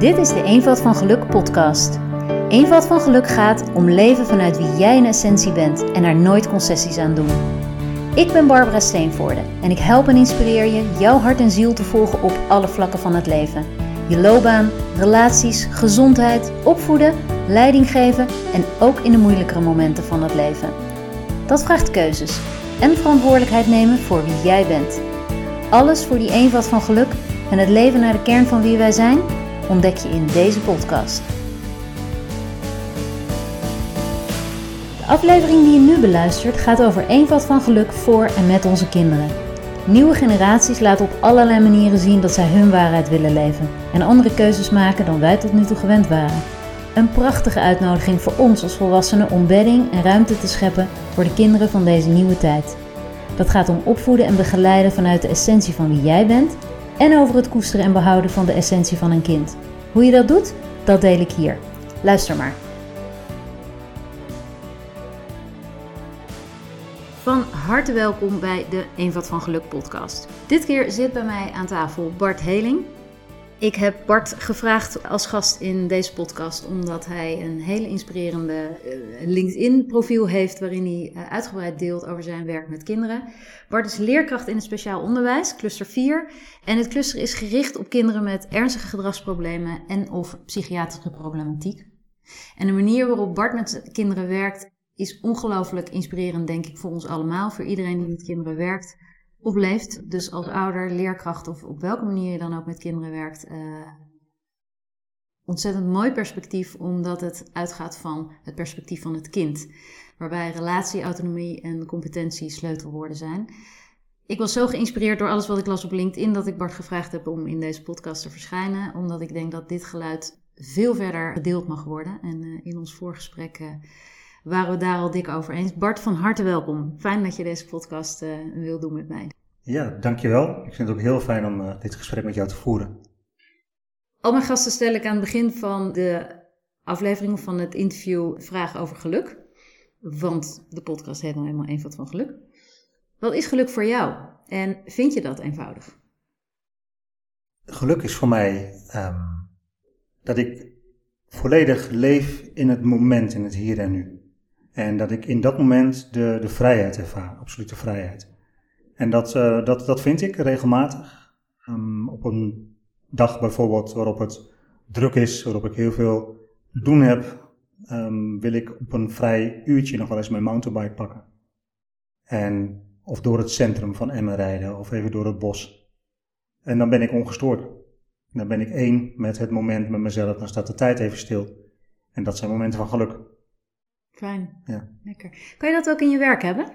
[0.00, 1.98] Dit is de Eenvoud van Geluk podcast.
[2.48, 6.48] Eenvoud van Geluk gaat om leven vanuit wie jij in essentie bent en er nooit
[6.48, 7.28] concessies aan doen.
[8.14, 11.84] Ik ben Barbara Steenvoorde en ik help en inspireer je jouw hart en ziel te
[11.84, 13.64] volgen op alle vlakken van het leven.
[14.06, 17.14] Je loopbaan, relaties, gezondheid, opvoeden,
[17.48, 20.68] leiding geven en ook in de moeilijkere momenten van het leven.
[21.46, 22.40] Dat vraagt keuzes
[22.80, 25.00] en verantwoordelijkheid nemen voor wie jij bent.
[25.70, 27.08] Alles voor die eenvoud van geluk
[27.50, 29.18] en het leven naar de kern van wie wij zijn,
[29.70, 31.22] ontdek je in deze podcast.
[34.98, 38.88] De aflevering die je nu beluistert gaat over eenvoud van geluk voor en met onze
[38.88, 39.28] kinderen.
[39.84, 44.34] Nieuwe generaties laten op allerlei manieren zien dat zij hun waarheid willen leven en andere
[44.34, 46.42] keuzes maken dan wij tot nu toe gewend waren.
[46.94, 51.34] Een prachtige uitnodiging voor ons als volwassenen om bedding en ruimte te scheppen voor de
[51.34, 52.76] kinderen van deze nieuwe tijd.
[53.36, 56.52] Dat gaat om opvoeden en begeleiden vanuit de essentie van wie jij bent
[57.00, 59.56] en over het koesteren en behouden van de essentie van een kind.
[59.92, 61.58] Hoe je dat doet, dat deel ik hier.
[62.02, 62.54] Luister maar.
[67.22, 70.28] Van harte welkom bij de Eenvat van Geluk podcast.
[70.46, 72.78] Dit keer zit bij mij aan tafel Bart Heling.
[73.60, 79.26] Ik heb Bart gevraagd als gast in deze podcast omdat hij een hele inspirerende eh,
[79.26, 83.22] LinkedIn-profiel heeft waarin hij eh, uitgebreid deelt over zijn werk met kinderen.
[83.68, 86.32] Bart is leerkracht in het speciaal onderwijs, cluster 4.
[86.64, 91.86] En het cluster is gericht op kinderen met ernstige gedragsproblemen en of psychiatrische problematiek.
[92.56, 97.06] En de manier waarop Bart met kinderen werkt is ongelooflijk inspirerend, denk ik, voor ons
[97.06, 98.96] allemaal, voor iedereen die met kinderen werkt
[99.42, 100.10] of leeft.
[100.10, 103.50] Dus als ouder, leerkracht of op welke manier je dan ook met kinderen werkt.
[103.50, 103.86] Uh,
[105.44, 109.68] ontzettend mooi perspectief, omdat het uitgaat van het perspectief van het kind.
[110.18, 113.54] Waarbij relatie, autonomie en competentie sleutelwoorden zijn.
[114.26, 117.12] Ik was zo geïnspireerd door alles wat ik las op LinkedIn dat ik Bart gevraagd
[117.12, 118.94] heb om in deze podcast te verschijnen.
[118.94, 122.18] Omdat ik denk dat dit geluid veel verder gedeeld mag worden.
[122.22, 123.68] En uh, in ons voorgesprek uh,
[124.42, 125.74] waren we daar al dik over eens.
[125.74, 126.94] Bart, van harte welkom.
[126.98, 129.30] Fijn dat je deze podcast uh, wil doen met mij.
[129.60, 130.64] Ja, dankjewel.
[130.66, 133.00] Ik vind het ook heel fijn om uh, dit gesprek met jou te voeren.
[134.20, 136.26] Al mijn gasten stel ik aan het begin van de
[136.84, 139.38] aflevering van het interview vragen over geluk.
[140.00, 142.34] Want de podcast heet nou eenmaal eenvoud van geluk.
[143.18, 144.14] Wat is geluk voor jou?
[144.46, 145.98] En vind je dat eenvoudig?
[147.64, 149.48] Geluk is voor mij um,
[150.22, 150.72] dat ik
[151.28, 154.19] volledig leef in het moment, in het hier en nu.
[154.80, 158.28] En dat ik in dat moment de, de vrijheid ervaar, absolute vrijheid.
[158.94, 161.34] En dat, uh, dat, dat vind ik regelmatig.
[161.68, 162.76] Um, op een
[163.10, 164.52] dag bijvoorbeeld waarop het
[164.86, 167.50] druk is, waarop ik heel veel te doen heb,
[167.90, 171.24] um, wil ik op een vrij uurtje nog wel eens mijn mountainbike pakken.
[172.24, 175.90] En, of door het centrum van Emmen rijden, of even door het bos.
[176.62, 177.62] En dan ben ik ongestoord.
[178.32, 181.70] Dan ben ik één met het moment met mezelf, dan staat de tijd even stil.
[182.12, 183.29] En dat zijn momenten van geluk.
[184.20, 184.62] Fijn.
[184.64, 184.88] Ja.
[185.04, 185.54] Lekker.
[185.58, 186.72] Kan je dat ook in je werk hebben?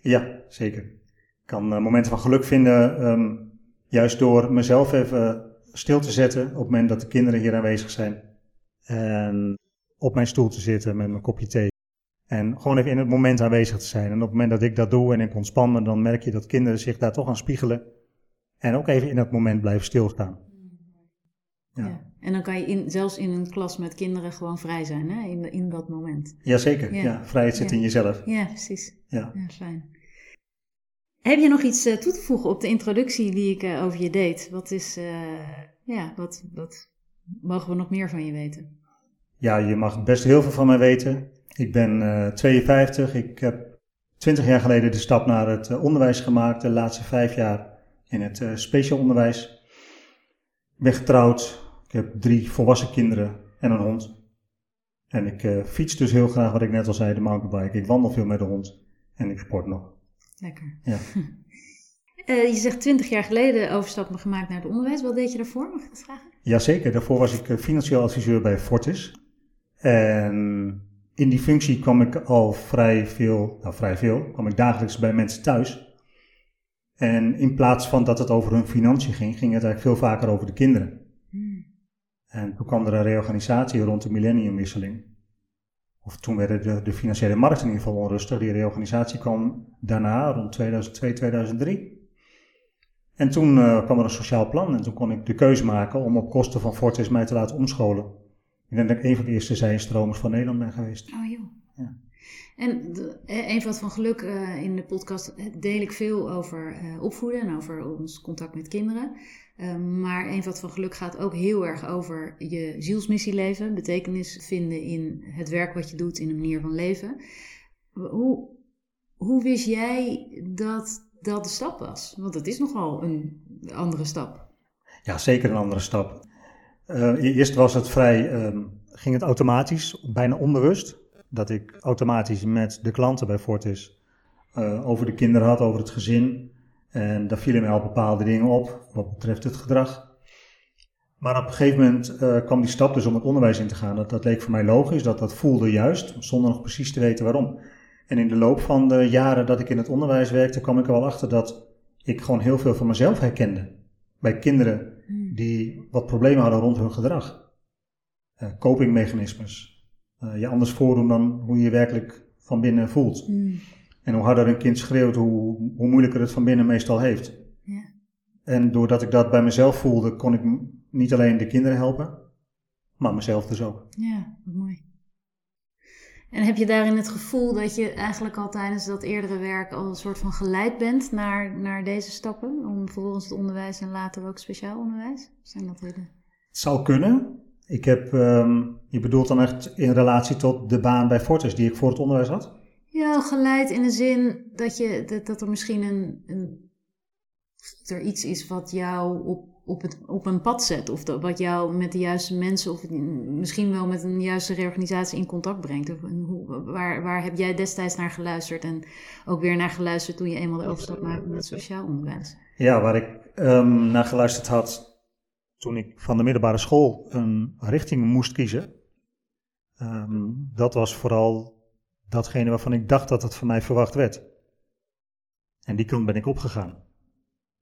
[0.00, 0.82] Ja, zeker.
[0.82, 3.52] Ik kan uh, momenten van geluk vinden, um,
[3.86, 7.90] juist door mezelf even stil te zetten op het moment dat de kinderen hier aanwezig
[7.90, 8.22] zijn.
[8.84, 9.58] En
[9.98, 11.70] op mijn stoel te zitten met mijn kopje thee.
[12.26, 14.10] En gewoon even in het moment aanwezig te zijn.
[14.10, 16.30] En op het moment dat ik dat doe en ik ontspan me, dan merk je
[16.30, 17.82] dat kinderen zich daar toch aan spiegelen.
[18.58, 20.38] En ook even in dat moment blijven stilstaan.
[21.72, 21.86] Ja.
[21.86, 22.11] ja.
[22.22, 25.28] En dan kan je in, zelfs in een klas met kinderen gewoon vrij zijn, hè?
[25.28, 26.36] In, in dat moment.
[26.42, 27.02] Jazeker, ja.
[27.02, 27.76] ja vrijheid zit ja.
[27.76, 28.22] in jezelf.
[28.24, 28.94] Ja, precies.
[29.08, 29.90] Ja, ja fijn.
[31.22, 34.02] Heb je nog iets uh, toe te voegen op de introductie die ik uh, over
[34.02, 34.48] je deed?
[34.50, 35.04] Wat is, uh,
[35.84, 36.90] ja, wat, wat
[37.40, 38.78] mogen we nog meer van je weten?
[39.36, 41.30] Ja, je mag best heel veel van mij weten.
[41.52, 43.14] Ik ben 52.
[43.14, 43.78] Ik heb
[44.16, 46.62] 20 jaar geleden de stap naar het onderwijs gemaakt.
[46.62, 47.78] De laatste vijf jaar
[48.08, 49.44] in het speciaal onderwijs.
[50.76, 51.62] Ik ben getrouwd,
[51.92, 54.14] ik heb drie volwassen kinderen en een hond.
[55.08, 57.78] En ik uh, fiets dus heel graag, wat ik net al zei, de mountainbike.
[57.78, 58.80] Ik wandel veel met de hond
[59.14, 59.92] en ik sport nog.
[60.38, 60.78] Lekker.
[60.82, 60.98] Ja.
[62.26, 65.02] Uh, je zegt twintig jaar geleden overstap gemaakt naar het onderwijs.
[65.02, 65.70] Wat deed je daarvoor?
[65.70, 66.30] Mag ik dat vragen?
[66.42, 66.92] Jazeker.
[66.92, 69.14] Daarvoor was ik financieel adviseur bij Fortis.
[69.76, 70.80] En
[71.14, 75.12] in die functie kwam ik al vrij veel, nou vrij veel, kwam ik dagelijks bij
[75.12, 75.96] mensen thuis.
[76.96, 80.28] En in plaats van dat het over hun financiën ging, ging het eigenlijk veel vaker
[80.28, 81.01] over de kinderen.
[82.32, 85.04] En toen kwam er een reorganisatie rond de millenniumwisseling.
[86.02, 88.38] Of toen werden de, de financiële markten in ieder geval onrustig.
[88.38, 92.00] Die reorganisatie kwam daarna, rond 2002, 2003.
[93.14, 96.00] En toen uh, kwam er een sociaal plan en toen kon ik de keuze maken
[96.00, 98.04] om op kosten van Fortis mij te laten omscholen.
[98.68, 101.12] Ik denk dat ik een van de eerste zijnstromers van Nederland ben geweest.
[101.12, 101.40] Oh joh.
[101.74, 101.96] Ja.
[102.56, 107.02] En de, een van van geluk uh, in de podcast deel ik veel over uh,
[107.02, 109.16] opvoeden en over ons contact met kinderen.
[109.62, 114.82] Ehm, maar eenvoud van geluk gaat ook heel erg over je zielsmissie leven, betekenis vinden
[114.82, 117.20] in het werk wat je doet, in de manier van leven.
[117.92, 118.48] Hoe,
[119.16, 122.14] hoe wist jij dat dat de stap was?
[122.18, 123.42] Want het is nogal een
[123.74, 124.46] andere stap.
[125.02, 126.26] Ja, zeker een andere stap.
[126.86, 130.96] Uh, eerst was het vrij, ehm, ging het automatisch, bijna onbewust,
[131.28, 134.00] dat ik automatisch met de klanten bij Fortis
[134.58, 136.51] uh, over de kinderen had, over het gezin.
[136.92, 140.10] En daar vielen mij al bepaalde dingen op, wat betreft het gedrag.
[141.18, 143.74] Maar op een gegeven moment uh, kwam die stap dus om het onderwijs in te
[143.74, 143.96] gaan.
[143.96, 147.24] Dat, dat leek voor mij logisch, dat dat voelde juist, zonder nog precies te weten
[147.24, 147.58] waarom.
[148.06, 150.86] En in de loop van de jaren dat ik in het onderwijs werkte, kwam ik
[150.86, 151.66] er wel achter dat
[152.02, 153.72] ik gewoon heel veel van mezelf herkende.
[154.20, 155.34] Bij kinderen hmm.
[155.34, 157.52] die wat problemen hadden rond hun gedrag.
[158.42, 159.84] Uh, copingmechanismes.
[160.20, 163.28] Uh, je anders voordoen dan hoe je je werkelijk van binnen voelt.
[163.28, 163.58] Mm.
[164.02, 167.32] En hoe harder een kind schreeuwt, hoe, hoe moeilijker het van binnen meestal heeft.
[167.62, 167.82] Ja.
[168.44, 170.40] En doordat ik dat bij mezelf voelde, kon ik
[170.90, 172.18] niet alleen de kinderen helpen,
[172.96, 173.86] maar mezelf dus ook.
[173.90, 174.90] Ja, mooi.
[176.30, 179.86] En heb je daarin het gevoel dat je eigenlijk al tijdens dat eerdere werk al
[179.86, 182.64] een soort van geleid bent naar, naar deze stappen?
[182.66, 185.30] Om vervolgens het onderwijs en later ook speciaal onderwijs?
[185.42, 186.08] Zijn dat hele...
[186.48, 187.40] Het zou kunnen.
[187.66, 191.68] Ik heb, um, je bedoelt dan echt in relatie tot de baan bij Fortis die
[191.68, 192.60] ik voor het onderwijs had?
[192.92, 196.70] Ja, geleid in de zin dat, je, dat, dat er misschien een,
[197.86, 200.88] er iets is wat jou op, op, het, op een pad zet.
[200.88, 205.18] Of dat, wat jou met de juiste mensen of misschien wel met een juiste reorganisatie
[205.18, 205.90] in contact brengt.
[205.90, 208.84] Of, hoe, waar, waar heb jij destijds naar geluisterd en
[209.24, 212.36] ook weer naar geluisterd toen je eenmaal de overstap maakte met sociaal onderwijs?
[212.56, 215.00] Ja, waar ik um, naar geluisterd had
[215.56, 218.72] toen ik van de middelbare school een richting moest kiezen.
[219.82, 221.51] Um, dat was vooral
[222.12, 224.22] datgene waarvan ik dacht dat het van mij verwacht werd.
[225.64, 226.74] En die kant ben ik opgegaan.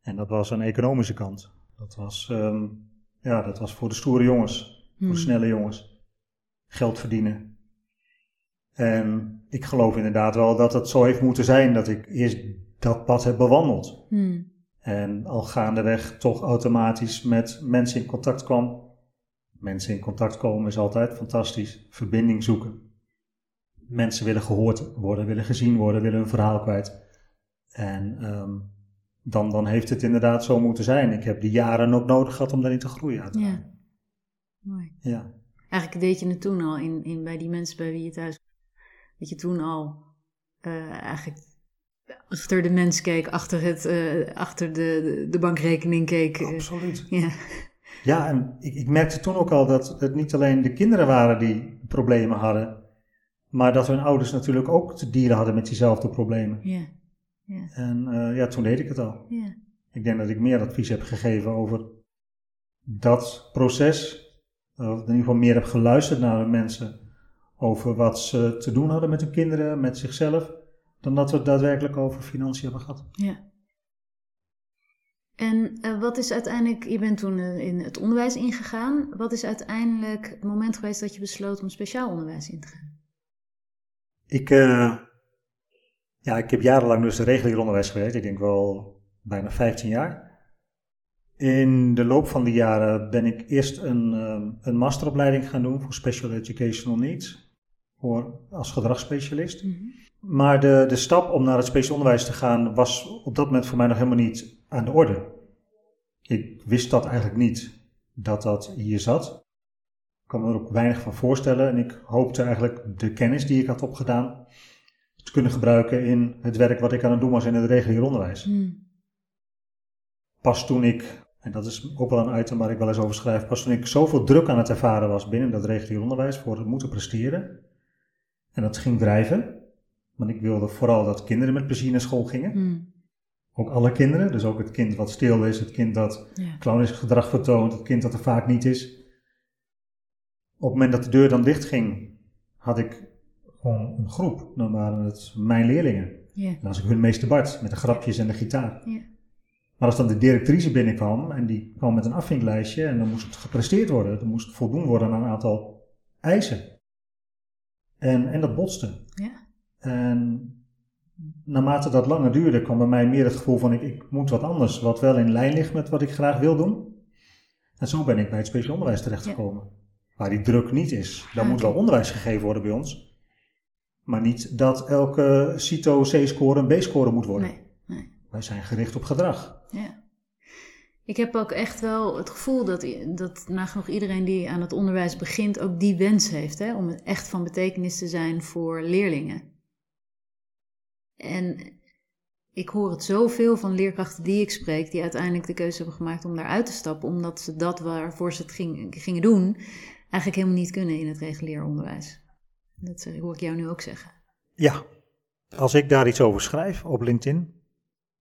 [0.00, 1.52] En dat was een economische kant.
[1.78, 5.16] Dat was, um, ja, dat was voor de stoere jongens, voor de hmm.
[5.16, 6.04] snelle jongens.
[6.66, 7.58] Geld verdienen.
[8.72, 12.38] En ik geloof inderdaad wel dat het zo heeft moeten zijn dat ik eerst
[12.78, 14.06] dat pad heb bewandeld.
[14.08, 14.52] Hmm.
[14.80, 18.88] En al gaandeweg toch automatisch met mensen in contact kwam.
[19.50, 21.86] Mensen in contact komen is altijd fantastisch.
[21.90, 22.89] Verbinding zoeken
[23.90, 27.08] mensen willen gehoord worden, willen gezien worden, willen hun verhaal kwijt.
[27.70, 28.72] En um,
[29.22, 31.12] dan, dan heeft het inderdaad zo moeten zijn.
[31.12, 33.28] Ik heb die jaren ook nodig gehad om daarin te groeien.
[33.38, 33.72] Ja,
[34.60, 34.92] mooi.
[35.00, 35.34] Ja.
[35.68, 38.38] Eigenlijk deed je het toen al in, in, bij die mensen bij wie je thuis...
[39.18, 40.04] Dat je toen al
[40.66, 41.38] uh, eigenlijk
[42.28, 46.40] achter de mens keek, achter, het, uh, achter de, de, bankrekening keek.
[46.40, 47.06] Absoluut.
[47.10, 47.30] Ja.
[48.02, 51.38] Ja, en ik, ik merkte toen ook al dat het niet alleen de kinderen waren
[51.38, 52.79] die problemen hadden,
[53.50, 56.58] maar dat hun ouders natuurlijk ook te dieren hadden met diezelfde problemen.
[56.62, 56.86] Ja.
[57.44, 57.68] ja.
[57.72, 59.26] En uh, ja, toen deed ik het al.
[59.28, 59.54] Ja.
[59.92, 61.84] Ik denk dat ik meer advies heb gegeven over
[62.82, 64.28] dat proces.
[64.76, 67.00] Of in ieder geval meer heb geluisterd naar de mensen
[67.56, 70.52] over wat ze te doen hadden met hun kinderen, met zichzelf,
[71.00, 73.04] dan dat we het daadwerkelijk over financiën hebben gehad.
[73.12, 73.48] Ja.
[75.36, 79.44] En uh, wat is uiteindelijk, je bent toen uh, in het onderwijs ingegaan, wat is
[79.44, 82.99] uiteindelijk het moment geweest dat je besloot om speciaal onderwijs in te gaan?
[84.30, 84.96] Ik, uh,
[86.18, 88.14] ja, ik heb jarenlang dus regulier onderwijs gewerkt.
[88.14, 90.38] Ik denk wel bijna 15 jaar.
[91.36, 95.80] In de loop van die jaren ben ik eerst een, um, een masteropleiding gaan doen
[95.80, 97.54] voor Special Educational Needs.
[97.98, 99.64] Voor, als gedragsspecialist.
[99.64, 99.92] Mm -hmm.
[100.20, 103.66] Maar de, de stap om naar het speciaal onderwijs te gaan was op dat moment
[103.66, 105.38] voor mij nog helemaal niet aan de orde.
[106.22, 107.80] Ik wist dat eigenlijk niet,
[108.14, 109.48] dat dat hier zat
[110.30, 111.68] kan me er ook weinig van voorstellen.
[111.68, 114.46] En ik hoopte eigenlijk de kennis die ik had opgedaan
[115.24, 118.02] te kunnen gebruiken in het werk wat ik aan het doen was in het regulier
[118.02, 118.44] onderwijs.
[118.44, 118.88] Hmm.
[120.40, 123.14] Pas toen ik, en dat is ook wel een item waar ik wel eens over
[123.14, 126.58] schrijf, pas toen ik zoveel druk aan het ervaren was binnen dat regulier onderwijs voor
[126.58, 127.60] het moeten presteren.
[128.52, 129.54] En dat ging drijven.
[130.16, 132.52] Want ik wilde vooral dat kinderen met plezier naar school gingen.
[132.52, 132.92] Hmm.
[133.54, 136.56] Ook alle kinderen, dus ook het kind wat stil is, het kind dat ja.
[136.58, 138.99] clownisch gedrag vertoont, het kind dat er vaak niet is
[140.68, 142.10] het moment dat de deur dan dicht ging,
[142.56, 143.08] had ik
[143.60, 144.52] gewoon een groep.
[144.56, 146.18] Dan waren het mijn leerlingen.
[146.32, 146.52] Yeah.
[146.52, 148.82] Dan was ik hun meester Bart met de grapjes en de gitaar.
[149.76, 153.26] Maar als dan de directrice binnenkwam en die kwam met een afvinklijstje en dan moest
[153.26, 155.86] het gepresteerd worden, dan moest het voldoen worden aan een aantal
[156.20, 156.78] eisen.
[157.98, 159.04] En, en dat botste.
[159.78, 160.50] En
[161.44, 164.42] naarmate dat langer duurde, kwam bij mij meer het gevoel van ik, ik moet wat
[164.42, 166.94] anders, wat wel in lijn ligt met wat ik graag wil doen.
[167.78, 169.79] En zo ben ik bij het speciaal onderwijs terechtgekomen
[170.20, 171.26] waar die druk niet is.
[171.34, 173.16] Dan moet wel onderwijs gegeven worden bij ons.
[174.04, 177.48] Maar niet dat elke CITO C-score een B-score moet worden.
[177.48, 178.12] Nee, nee.
[178.30, 179.62] Wij zijn gericht op gedrag.
[179.70, 180.02] Ja.
[181.04, 185.16] Ik heb ook echt wel het gevoel dat, dat nagenoeg iedereen die aan het onderwijs
[185.16, 189.42] begint ook die wens heeft hè, om echt van betekenis te zijn voor leerlingen.
[191.16, 191.72] En
[192.52, 196.24] ik hoor het zoveel van leerkrachten die ik spreek, die uiteindelijk de keuze hebben gemaakt
[196.24, 198.52] om daaruit te stappen, omdat ze dat waarvoor ze het
[199.02, 199.56] gingen doen,
[200.10, 202.20] eigenlijk helemaal niet kunnen in het regulier onderwijs.
[202.74, 204.12] Dat hoor ik jou nu ook zeggen.
[204.54, 204.82] Ja,
[205.56, 207.62] als ik daar iets over schrijf op LinkedIn,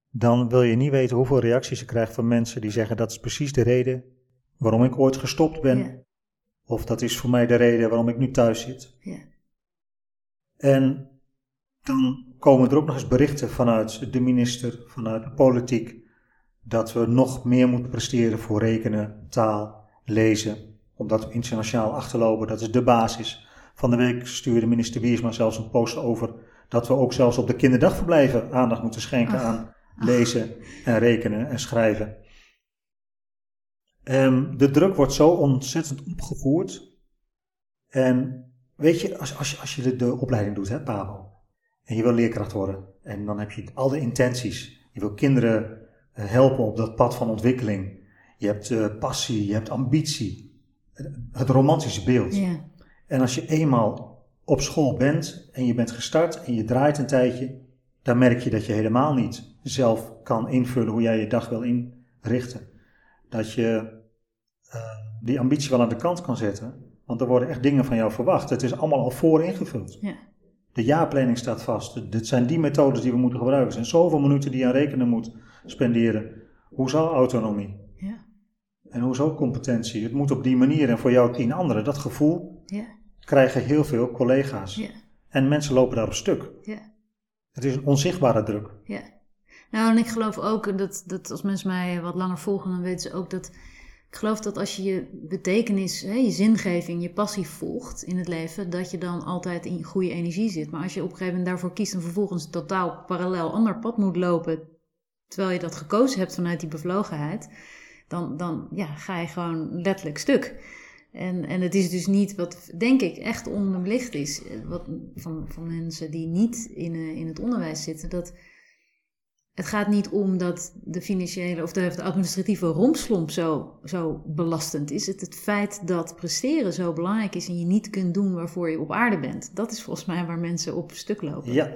[0.09, 3.19] dan wil je niet weten hoeveel reacties je krijgt van mensen die zeggen dat is
[3.19, 4.03] precies de reden
[4.57, 6.05] waarom ik ooit gestopt ben.
[6.65, 8.97] Of dat is voor mij de reden waarom ik nu thuis zit.
[8.99, 9.17] Ja.
[10.57, 11.09] En
[11.83, 16.07] dan komen er ook nog eens berichten vanuit de minister, vanuit de politiek,
[16.61, 20.68] dat we nog meer moeten presteren voor rekenen, taal, lezen,
[20.99, 22.47] omdat we internationaal achterlopen.
[22.47, 23.47] Dat is de basis.
[23.75, 26.33] Van de week stuurde minister Wiersma zelfs een post over
[26.67, 31.59] dat we ook zelfs op de kinderdagverblijven aandacht moeten schenken aan lezen en rekenen en
[31.59, 32.17] schrijven.
[34.03, 36.97] Um, de druk wordt zo ontzettend opgevoerd.
[37.89, 41.31] En weet je, als, als, als je de, de opleiding doet, hè, Pabo,
[41.83, 44.87] en je wil leerkracht worden, en dan heb je al de intenties.
[44.91, 48.07] Je wil kinderen eh, helpen op dat pad van ontwikkeling.
[48.37, 50.48] Je hebt uh, passie, je hebt ambitie,
[51.31, 52.35] het romantische beeld.
[52.35, 52.65] Ja.
[53.07, 57.07] En als je eenmaal op school bent en je bent gestart en je draait een
[57.07, 57.57] tijdje,
[58.01, 61.61] dan merk je dat je helemaal niet zelf kan invullen hoe jij je dag wil
[61.61, 62.61] inrichten.
[63.29, 63.97] Dat je
[64.73, 64.81] uh,
[65.21, 66.73] die ambitie wel aan de kant kan zetten,
[67.05, 68.49] want er worden echt dingen van jou verwacht.
[68.49, 69.97] Het is allemaal al voor ingevuld.
[70.01, 70.15] Ja.
[70.73, 72.11] De jaarplanning staat vast.
[72.11, 73.67] Dit zijn die methodes die we moeten gebruiken.
[73.67, 75.31] Er zijn zoveel minuten die je aan rekenen moet
[75.65, 76.31] spenderen.
[76.69, 77.78] Hoezo autonomie?
[78.89, 80.03] En hoezo competentie?
[80.03, 81.83] Het moet op die manier en voor jou tien anderen.
[81.83, 82.85] Dat gevoel ja.
[83.19, 84.75] krijgen heel veel collega's.
[84.75, 84.89] Ja.
[85.29, 86.51] En mensen lopen daar op stuk.
[86.61, 86.79] Ja.
[87.51, 88.69] Het is een onzichtbare druk.
[88.83, 89.01] Ja.
[89.71, 93.09] Nou, en ik geloof ook dat, dat als mensen mij wat langer volgen, dan weten
[93.09, 93.51] ze ook dat.
[94.09, 98.27] Ik geloof dat als je je betekenis, hè, je zingeving, je passie volgt in het
[98.27, 100.71] leven, dat je dan altijd in goede energie zit.
[100.71, 103.79] Maar als je op een gegeven moment daarvoor kiest en vervolgens een totaal parallel ander
[103.79, 104.59] pad moet lopen,
[105.27, 107.49] terwijl je dat gekozen hebt vanuit die bevlogenheid,
[108.09, 110.55] dan, dan ja, ga je gewoon letterlijk stuk.
[111.11, 115.67] En, en het is dus niet wat, denk ik, echt onderbelicht is wat, van, van
[115.67, 118.09] mensen die niet in, uh, in het onderwijs zitten.
[118.09, 118.33] Dat
[119.53, 125.07] het gaat niet om dat de financiële of de, administratieve romslomp zo, zo belastend is.
[125.07, 128.79] Het, het feit dat presteren zo belangrijk is en je niet kunt doen waarvoor je
[128.79, 129.55] op aarde bent.
[129.55, 131.53] Dat is volgens mij waar mensen op stuk lopen.
[131.53, 131.73] Ja,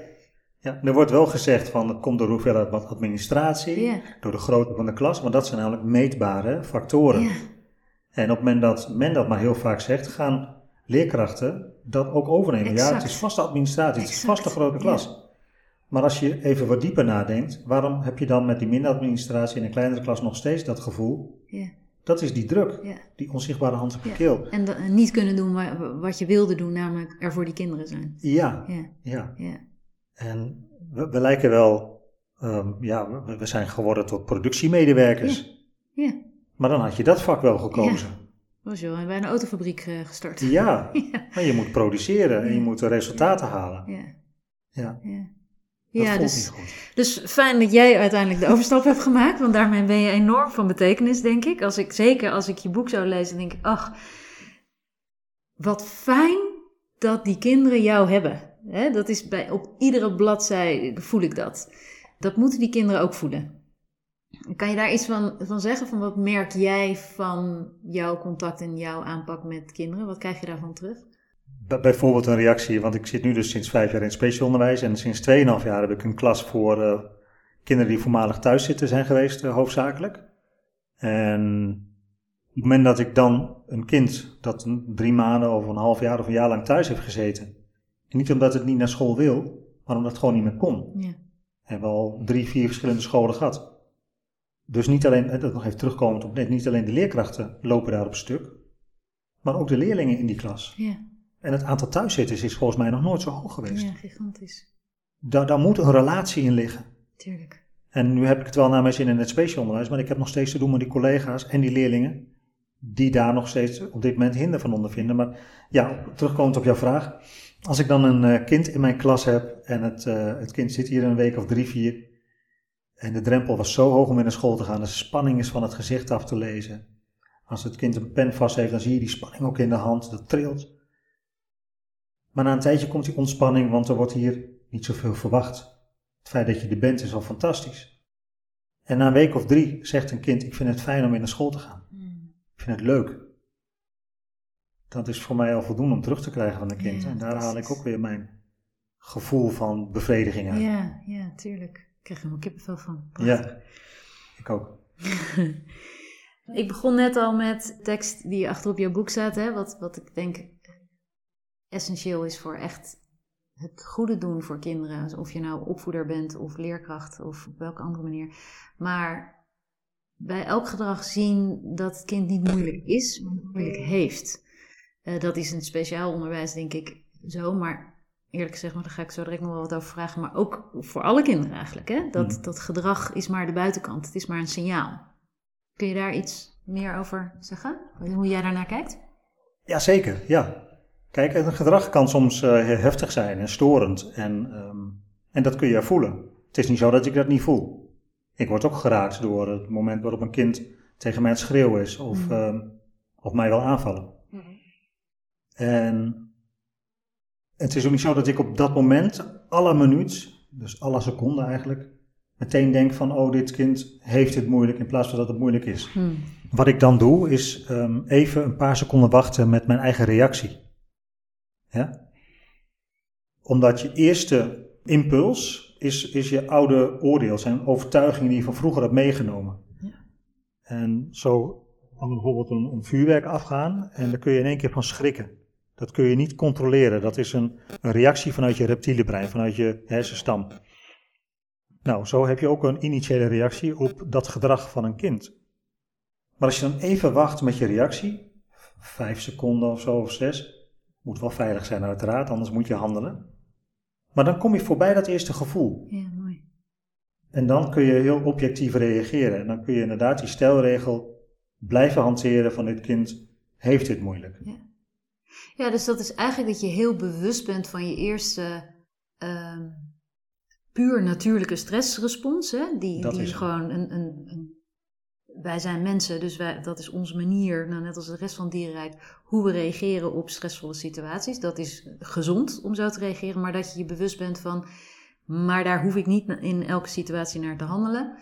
[0.64, 4.86] ja, er wordt wel gezegd van het komt door hoeveelheid administratie, door de grootte van
[4.86, 7.28] de klas, maar dat zijn namelijk meetbare factoren.
[8.12, 10.56] En op het moment dat men dat maar heel vaak zegt, gaan
[10.86, 12.76] leerkrachten dat ook overnemen.
[12.76, 15.22] Ja, het is vaste administratie, het is vaste grote klas.
[15.88, 19.58] Maar als je even wat dieper nadenkt, waarom heb je dan met die minder administratie
[19.58, 21.44] in een kleinere klas nog steeds dat gevoel?
[21.48, 21.68] ja,
[22.04, 22.80] Dat is die druk,
[23.16, 24.16] die onzichtbare hand op je Ja.
[24.16, 24.48] keel.
[24.50, 27.88] En, en niet kunnen doen wa- wat je wilde doen, namelijk er voor die kinderen
[27.88, 28.16] zijn.
[28.18, 28.66] Ja,
[29.02, 29.60] Ja, ja.
[30.16, 32.02] Ja, En we, we lijken wel,
[32.40, 35.66] ehm, ja, we, we zijn geworden tot productiemedewerkers.
[35.94, 36.14] ja.
[36.56, 38.10] Maar dan had je dat vak wel gekozen.
[38.62, 40.40] Was je al bij een autofabriek eh, gestart?
[40.40, 42.62] Ja, Ja, maar je moet produceren en je Ja.
[42.62, 43.84] moet resultaten halen.
[43.88, 44.04] ja,
[44.70, 45.28] Ja, ja.
[45.92, 46.96] dat Ja, voelt dus, niet goed.
[46.96, 50.68] dus fijn dat jij uiteindelijk de overstap hebt gemaakt, want daarmee ben je enorm van
[50.68, 51.62] betekenis, denk ik.
[51.62, 53.92] Als ik zeker als ik je boek zou lezen, denk ik, ach,
[55.56, 56.40] wat fijn
[56.98, 58.42] dat die kinderen jou hebben.
[58.68, 61.74] Hè, dat is bij, op iedere bladzij voel ik dat.
[62.20, 63.62] Dat moeten die kinderen ook voelen.
[64.56, 65.88] Kan je daar iets van, van zeggen?
[65.88, 70.06] Van wat merk jij van jouw contact en jouw aanpak met kinderen?
[70.06, 70.98] Wat krijg je daarvan terug?
[71.68, 74.82] Bij- Bijvoorbeeld een reactie, want ik zit nu dus sinds vijf jaar in speciaal onderwijs
[74.82, 77.00] en sinds 2,5 jaar heb ik een klas voor eh,
[77.64, 80.24] kinderen die voormalig thuis zitten zijn geweest, eh, hoofdzakelijk.
[80.98, 81.72] En
[82.50, 86.20] op het moment dat ik dan een kind dat drie maanden of een half jaar
[86.20, 87.56] of een jaar lang thuis heeft gezeten,
[88.14, 91.14] niet omdat het niet naar school wil, maar omdat het gewoon niet meer kon, Ja,
[91.62, 93.72] hebben we al drie, vier verschillende scholen gehad.
[94.66, 98.06] Dus niet alleen, dat nog even terugkomend op net, niet alleen de leerkrachten lopen daar
[98.06, 98.52] op stuk,
[99.42, 100.74] maar ook de leerlingen in die klas.
[100.78, 101.06] ja,
[101.40, 103.84] En het aantal thuiszitters is volgens mij nog nooit zo hoog geweest.
[103.84, 104.76] ja gigantisch.
[105.20, 106.86] Daar, daar moet een relatie in liggen.
[107.18, 107.66] Tuurlijk.
[107.90, 110.08] En nu heb ik het wel naar mijn zin in het speciaal onderwijs, maar ik
[110.08, 112.28] heb nog steeds te doen met die collega's en die leerlingen
[112.80, 115.16] die daar nog steeds op dit moment hinder van ondervinden.
[115.16, 115.40] Maar
[115.70, 117.18] ja, terugkomend op jouw vraag.
[117.64, 120.72] Als ik dan een eh, kind in mijn klas heb en het, eh, het kind
[120.72, 122.12] zit hier een week of drie, vier
[122.94, 125.50] en de drempel was zo hoog om in naar school te gaan, de spanning is
[125.50, 126.88] van het gezicht af te lezen.
[127.46, 129.76] Als het kind een pen vast heeft, dan zie je die spanning ook in de
[129.76, 130.72] hand, dat trilt.
[132.32, 135.58] Maar na een tijdje komt die ontspanning, want er wordt hier niet zoveel verwacht.
[136.20, 138.06] Het feit dat je er bent is al fantastisch.
[138.84, 141.20] En na een week of drie zegt een kind: Ik vind het fijn om weer
[141.20, 141.84] naar school te gaan.
[141.90, 142.34] Mm.
[142.56, 143.23] Ik vind het leuk.
[144.94, 147.04] Dat is voor mij al voldoende om terug te krijgen van een kind.
[147.04, 148.30] Ja, en daar haal ik ook weer mijn
[148.98, 150.62] gevoel van bevrediging uit.
[150.62, 151.78] Ja, ja, tuurlijk.
[151.78, 153.10] Ik krijg er helemaal kippenvel van.
[153.14, 153.58] Ja,
[154.38, 154.78] ik ook.
[156.54, 159.98] Ik begon net al met tekst die achter op jouw boek staat, hè, wat, wat
[159.98, 160.46] ik denk
[161.70, 162.98] essentieel is voor echt
[163.54, 165.04] het goede doen voor kinderen.
[165.04, 168.36] Dus Of je nou opvoeder bent of leerkracht of op welke andere manier.
[168.78, 169.44] Maar
[170.16, 174.43] bij elk gedrag zien dat het kind niet moeilijk is, maar moeilijk heeft.
[175.04, 177.94] Eh, dat is het speciaal onderwijs denk ik zo, maar
[178.30, 180.22] eerlijk gezegd, maar daar ga ik zo direct nog wel wat over vragen.
[180.22, 181.88] Maar ook voor alle kinderen eigenlijk.
[181.90, 182.08] Hè?
[182.12, 182.42] Dat, Mhm.
[182.42, 185.02] dat gedrag is maar de buitenkant, het is maar een signaal.
[185.76, 187.80] Kun je daar iets meer over zeggen?
[188.14, 189.00] Hoe jij daarnaar kijkt?
[189.64, 190.68] Jazeker, ja.
[191.12, 194.12] Kijk, een gedrag kan soms eh, heftig zijn en storend.
[194.16, 194.78] En, ehm,
[195.32, 196.26] en dat kun je voelen.
[196.48, 197.92] Het is niet zo dat ik dat niet voel.
[198.36, 200.62] Ik word ook geraakt door het moment waarop een kind
[200.98, 202.34] tegen mij aan het schreeuwen is of, Mhm.
[202.34, 202.60] ehm,
[203.16, 204.12] of mij wil aanvallen.
[205.54, 206.24] En
[207.58, 211.46] het is ook niet zo dat ik op dat moment, alle minuut, dus alle seconden
[211.46, 211.88] eigenlijk,
[212.38, 215.66] meteen denk van, oh, dit kind heeft het moeilijk in plaats van dat het moeilijk
[215.66, 215.90] is.
[215.94, 216.18] Hmm.
[216.52, 220.60] Wat ik dan doe, is ehm, even een paar seconden wachten met mijn eigen reactie.
[221.70, 222.10] Ja?
[223.42, 228.82] Omdat je eerste impuls is, is je oude oordeel, zijn overtuigingen die je van vroeger
[228.82, 229.60] hebt meegenomen.
[229.80, 230.06] Ja.
[230.62, 231.64] En zo
[231.98, 235.30] kan bijvoorbeeld een, een vuurwerk afgaan en daar kun je in één keer van schrikken.
[235.76, 237.02] Dat kun je niet controleren.
[237.02, 240.48] Dat is een, een reactie vanuit je reptiele brein, vanuit je hersenstam.
[241.82, 245.42] Nou, zo heb je ook een initiële reactie op dat gedrag van een kind.
[246.38, 248.32] Maar als je dan even wacht met je reactie,
[248.80, 250.68] vijf seconden of zo of zes,
[251.02, 253.32] moet wel veilig zijn uiteraard, anders moet je handelen.
[254.14, 255.86] Maar dan kom je voorbij dat eerste gevoel.
[255.90, 256.44] Ja, mooi.
[257.32, 259.40] En dan kun je heel objectief reageren.
[259.40, 264.40] En dan kun je inderdaad die stelregel blijven hanteren van dit kind heeft dit moeilijk.
[264.44, 264.68] Ja,
[265.56, 268.74] dus dat is eigenlijk dat je heel bewust bent van je eerste
[269.18, 269.70] ehm,
[270.72, 272.52] puur natuurlijke stressrespons.
[272.52, 272.78] Hè?
[272.80, 274.62] Die, Dat die is gewoon een, een, een.
[275.42, 278.46] Wij zijn mensen, dus wij, dat is onze manier, nou, net als de rest van
[278.46, 281.40] het dierenrijk, hoe we reageren op stressvolle situaties.
[281.40, 284.66] Dat is gezond om zo te reageren, maar dat je je bewust bent van,
[285.26, 288.18] maar daar hoef ik niet in elke situatie naar te handelen.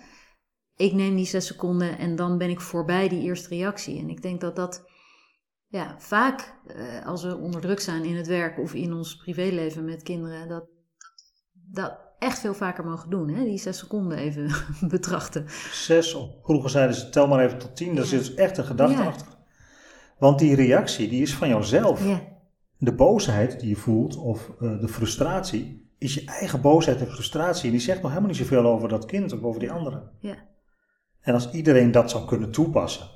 [0.76, 4.00] Ik neem die zes seconden en dan ben ik voorbij die eerste reactie.
[4.00, 4.91] En ik denk dat dat
[5.72, 9.86] ja, vaak eh, als we onder druk zijn in het werk of in ons privéleven
[9.86, 10.64] met kinderen, dat
[11.54, 13.30] dat echt veel vaker mogen doen.
[13.30, 13.44] Hè?
[13.44, 14.52] Die zes seconden even
[14.90, 15.46] betrachten.
[15.72, 18.10] Zes, of vroeger zeiden ze tel maar even tot tien, daar Ja.
[18.10, 19.08] zit dus echt een gedachte Ja.
[19.08, 19.28] achter.
[20.20, 22.08] Want die reactie, die is van jouzelf.
[22.08, 22.22] Ja,
[22.78, 27.66] De boosheid die je voelt, of eh, de frustratie, is je eigen boosheid en frustratie.
[27.66, 30.12] En die zegt nog helemaal niet zoveel over dat kind of over die anderen.
[30.20, 30.36] ja,
[31.22, 33.08] En als iedereen dat zou kunnen toepassen,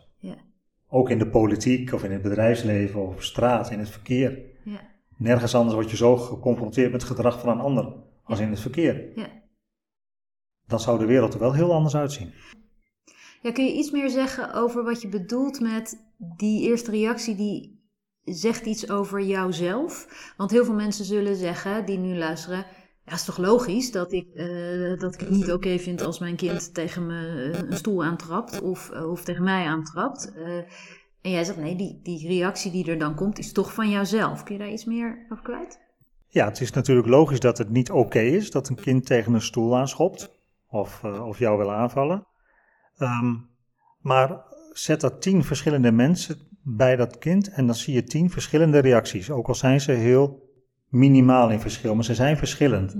[0.87, 4.39] ook in de politiek of in het bedrijfsleven of op straat, in het verkeer.
[4.63, 7.93] ja, Nergens anders word je zo geconfronteerd met het gedrag van een ander
[8.23, 9.11] als in het verkeer.
[9.15, 9.43] ja.
[10.67, 12.33] Dan zou de wereld er wel heel anders uitzien.
[13.41, 15.97] Ja, kun je iets meer zeggen over wat je bedoelt met
[16.37, 17.83] die eerste reactie die
[18.23, 20.07] zegt iets over jouzelf?
[20.37, 22.65] Want heel veel mensen zullen zeggen, die nu luisteren,
[23.05, 26.35] ja, is toch logisch dat ik, eh, dat ik het niet oké vind als mijn
[26.35, 30.33] kind tegen me eh, een stoel aantrapt of, eh, of tegen mij aantrapt.
[31.21, 34.43] En jij zegt, nee, die, die reactie die er dan komt is toch van jouzelf.
[34.43, 35.79] Kun je daar iets meer over kwijt?
[36.27, 39.41] Ja, het is natuurlijk logisch dat het niet oké is dat een kind tegen een
[39.41, 40.31] stoel aanschopt
[40.67, 42.27] of, of jou wil aanvallen.
[42.97, 43.35] Ehm,
[44.01, 48.79] maar zet er tien verschillende mensen bij dat kind en dan zie je tien verschillende
[48.79, 49.31] reacties.
[49.31, 50.44] Ook al zijn ze heel
[50.95, 52.95] minimaal in verschil, maar ze zijn verschillend.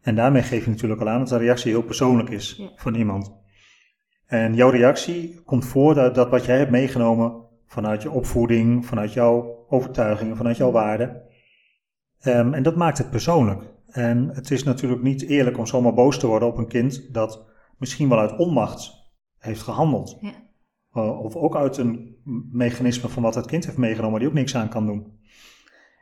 [0.00, 3.32] En daarmee geef je natuurlijk al aan dat een reactie heel persoonlijk is van iemand.
[4.26, 7.32] En jouw reactie komt voort uit dat wat jij hebt meegenomen
[7.66, 11.22] vanuit je opvoeding, vanuit jouw overtuigingen, vanuit jouw waarden.
[12.20, 13.62] Ehm, en dat maakt het persoonlijk.
[13.86, 17.44] En het is natuurlijk niet eerlijk om zomaar boos te worden op een kind dat
[17.78, 18.92] misschien wel uit onmacht
[19.38, 20.18] heeft gehandeld.
[20.20, 20.32] Ja.
[20.94, 22.16] Uh, of ook uit een
[22.52, 25.19] mechanisme van wat het kind heeft meegenomen, die ook niks aan kan doen.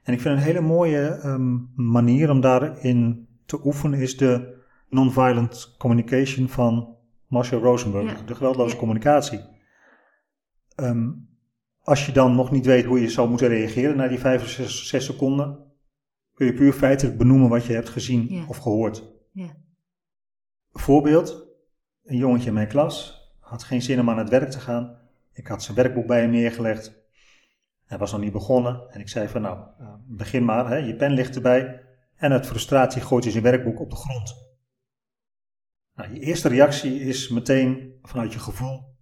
[0.09, 4.57] En ik vind een hele mooie ehm, manier om daarin te oefenen is de
[4.89, 8.27] nonviolent communication van Marshall Rosenberg, Ja.
[8.27, 8.79] de geweldloze Ja.
[8.79, 9.41] communicatie.
[10.75, 11.11] Ehm,
[11.83, 14.49] als je dan nog niet weet hoe je zou moeten reageren na die vijf of
[14.49, 15.59] zes, zes seconden,
[16.35, 18.45] kun je puur feitelijk benoemen wat je hebt gezien Ja.
[18.49, 19.05] of gehoord.
[19.33, 19.57] Ja.
[20.73, 21.47] Voorbeeld,
[22.05, 24.99] een jongetje in mijn klas had geen zin om aan het werk te gaan.
[25.33, 26.98] Ik had zijn werkboek bij hem neergelegd.
[27.89, 30.97] Hij was nog niet begonnen en ik zei van nou, eh, begin maar, hè, je
[30.97, 31.87] pen ligt erbij.
[32.17, 34.47] En uit frustratie gooit hij zijn werkboek op de grond.
[35.95, 38.97] Nou, je eerste reactie is meteen vanuit je gevoel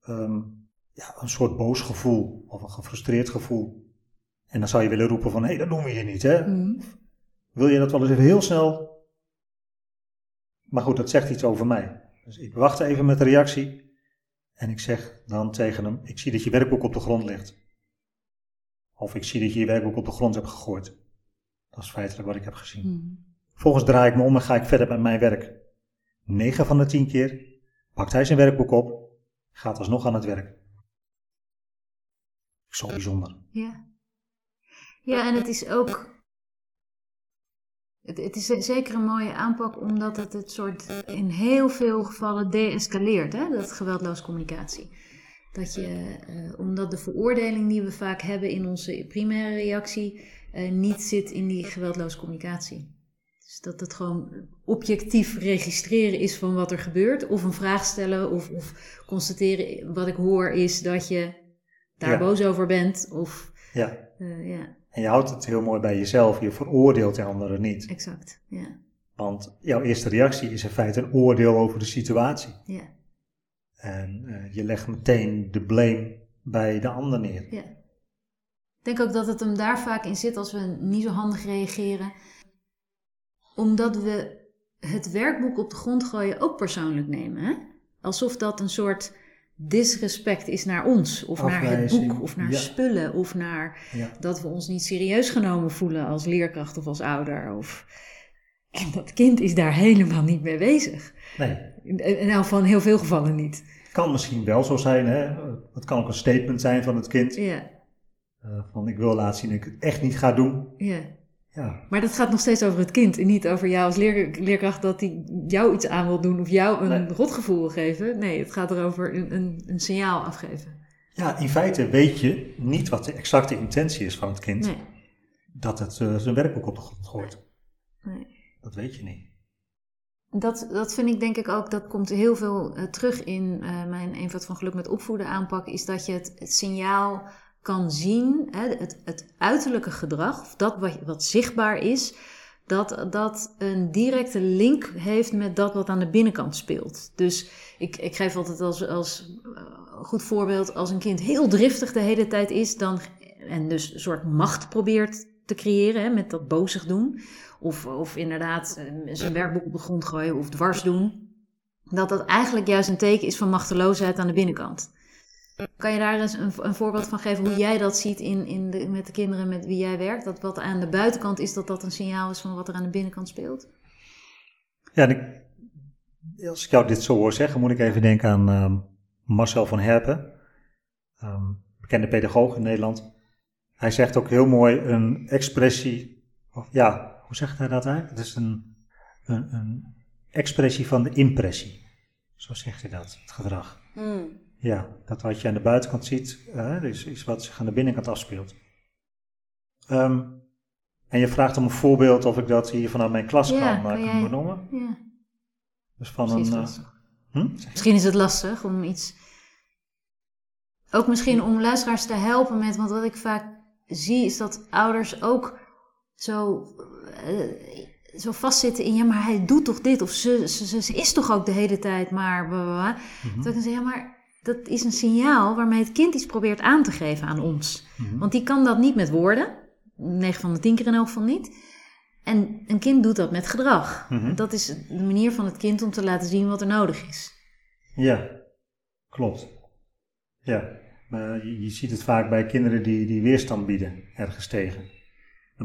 [0.00, 0.40] ehm,
[0.92, 3.88] ja, een soort boos gevoel of een gefrustreerd gevoel.
[4.46, 6.46] En dan zou je willen roepen van, hé, hey, dat doen we hier niet, hè?
[6.46, 6.80] Mhm.
[7.50, 8.98] Wil je dat wel eens even heel snel?
[10.62, 12.10] Maar goed, dat zegt iets over mij.
[12.24, 13.94] Dus ik wacht even met de reactie
[14.54, 17.59] en ik zeg dan tegen hem, ik zie dat je werkboek op de grond ligt.
[19.00, 20.96] Of ik zie dat je je werkboek op de grond hebt gegooid.
[21.70, 22.86] Dat is feitelijk wat ik heb gezien.
[22.86, 23.14] Mhm.
[23.52, 25.58] Vervolgens draai ik me om en ga ik verder met mijn werk.
[26.24, 27.58] 9 van de 10 keer
[27.94, 29.10] pakt hij zijn werkboek op,
[29.50, 30.58] gaat alsnog aan het werk.
[32.68, 33.36] Zo bijzonder.
[33.50, 33.88] Ja.
[35.02, 36.18] Ja, en het is ook.
[38.00, 42.50] Het, het is zeker een mooie aanpak, omdat het het soort in heel veel gevallen
[42.50, 44.90] de-escaleert, hè, dat geweldloze communicatie.
[45.52, 50.20] Dat je, eh, omdat de veroordeling die we vaak hebben in onze primaire reactie,
[50.52, 52.98] eh, niet zit in die geweldloze communicatie.
[53.44, 58.30] Dus dat het gewoon objectief registreren is van wat er gebeurt, of een vraag stellen,
[58.30, 61.32] of, of constateren wat ik hoor is dat je
[61.98, 62.18] daar Ja.
[62.18, 64.08] boos over bent, of Ja.
[64.18, 66.40] eh, ja, En je houdt het heel mooi bij jezelf.
[66.40, 67.86] Je veroordeelt de anderen niet.
[67.86, 68.40] exact.
[68.48, 68.78] Ja,
[69.16, 72.52] Want jouw eerste reactie is in feite een oordeel over de situatie.
[72.64, 72.82] ja,
[73.80, 77.46] En eh, je legt meteen de blame bij de ander neer.
[77.54, 77.78] ja.
[78.78, 81.44] Ik denk ook dat het hem daar vaak in zit als we niet zo handig
[81.44, 82.12] reageren.
[83.54, 84.38] Omdat we
[84.78, 87.42] het werkboek op de grond gooien ook persoonlijk nemen.
[87.42, 87.54] Hè?
[88.00, 89.12] Alsof dat een soort
[89.54, 91.24] disrespect is naar ons.
[91.24, 92.58] Of naar het boek, of naar ja.
[92.58, 93.14] spullen.
[93.14, 94.10] Of naar Ja.
[94.20, 97.52] dat we ons niet serieus genomen voelen als leerkracht of als ouder.
[97.52, 97.86] Of...
[98.70, 101.14] En dat kind is daar helemaal niet mee bezig.
[101.38, 102.28] Nee, In, in
[102.64, 103.64] heel veel gevallen niet.
[103.82, 105.06] het kan misschien wel zo zijn.
[105.06, 105.26] Hè?
[105.74, 107.34] Het kan ook een statement zijn van het kind.
[107.34, 107.70] Ja,
[108.40, 110.68] eh, van ik wil laten zien dat ik het echt niet ga doen.
[110.76, 111.00] ja.
[111.52, 114.36] Ja, Maar dat gaat nog steeds over het kind en niet over jou als leer-
[114.40, 117.08] leerkracht dat hij jou iets aan wil doen of jou een Nee.
[117.16, 118.18] rotgevoel wil geven.
[118.18, 120.78] Nee, het gaat erover een, een, een signaal afgeven.
[121.12, 124.64] ja, in feite weet je niet wat de exacte intentie is van het kind.
[124.66, 124.76] Nee,
[125.52, 127.38] Dat het eh, zijn werkboek op de grond gooit.
[128.02, 128.26] nee.
[128.60, 129.29] Dat weet je niet.
[130.32, 133.84] Dat, dat vind ik denk ik ook, dat komt heel veel eh, terug in eh,
[133.84, 137.22] mijn eenvoud van geluk met opvoeden aanpak, is dat je het, signaal
[137.62, 142.14] kan zien, hè, het, het uiterlijke gedrag, of dat wat, wat zichtbaar is,
[142.66, 147.12] dat dat een directe link heeft met dat wat aan de binnenkant speelt.
[147.14, 149.62] Dus ik, ik geef altijd als, als eh,
[150.02, 153.00] goed voorbeeld, als een kind heel driftig de hele tijd is, dan,
[153.48, 157.20] en dus een soort macht probeert te creëren hè, met dat bozig doen,
[157.60, 161.28] of, of inderdaad eh, zijn werkboek op de grond gooien of dwars doen,
[161.84, 164.92] dat dat eigenlijk juist een teken is van machteloosheid aan de binnenkant.
[165.76, 168.70] Kan je daar eens een, een voorbeeld van geven hoe jij dat ziet in, in
[168.70, 170.24] de, met de kinderen met wie jij werkt?
[170.24, 172.82] Dat wat aan de buitenkant is, dat dat een signaal is van wat er aan
[172.82, 173.68] de binnenkant speelt?
[174.92, 175.40] Ja, ik,
[176.48, 178.76] als ik jou dit zo hoor zeggen, moet ik even denken aan ehm,
[179.24, 180.32] Marcel van Herpen,
[181.16, 183.12] ehm, bekende pedagoog in Nederland.
[183.74, 188.16] Hij zegt ook heel mooi een expressie, of ja, hoe zegt hij dat eigenlijk?
[188.18, 188.76] Het is een,
[189.24, 189.94] een, een
[190.30, 191.86] expressie van de impressie.
[192.36, 193.80] Zo zegt hij dat, het gedrag.
[194.58, 196.38] Ja, dat wat je aan de buitenkant ziet,
[196.82, 198.54] is, is wat zich aan de binnenkant afspeelt.
[199.86, 200.22] Ehm,
[201.08, 203.82] en je vraagt om een voorbeeld of ik dat hier vanuit mijn klas Ja, kan,
[203.82, 204.68] kan eh, jij- benoemen.
[204.70, 204.96] Ja,
[205.98, 206.60] Dus van misschien is een.
[206.60, 207.00] het eh, lastig.
[207.30, 207.68] hm?
[207.70, 209.14] Misschien is het lastig om iets.
[210.90, 212.76] Ook misschien om luisteraars te helpen met.
[212.76, 213.44] Want wat ik vaak
[213.86, 215.58] zie is dat ouders ook
[216.14, 216.66] zo,
[218.16, 218.94] zo vastzitten in.
[218.94, 220.02] Ja, maar hij doet toch dit?
[220.02, 222.48] Of ze, ze, is toch ook de hele tijd maar.
[222.48, 222.96] bla.
[223.22, 223.42] Mhm.
[223.42, 226.82] Dat ik zeg, ja, maar dat is een signaal waarmee het kind iets probeert aan
[226.82, 227.86] te geven aan ons.
[227.96, 228.18] Mhm.
[228.18, 229.58] Want die kan dat niet met woorden.
[229.96, 231.50] 9 van de 10 keer in elk geval niet.
[232.22, 234.06] En een kind doet dat met gedrag.
[234.10, 234.34] Mhm.
[234.34, 237.32] Dat is de manier van het kind om te laten zien wat er nodig is.
[237.94, 238.30] Ja,
[239.08, 239.48] klopt.
[240.42, 240.68] Ja,
[241.08, 244.99] maar je, je ziet het vaak bij kinderen die, die weerstand bieden ergens tegen.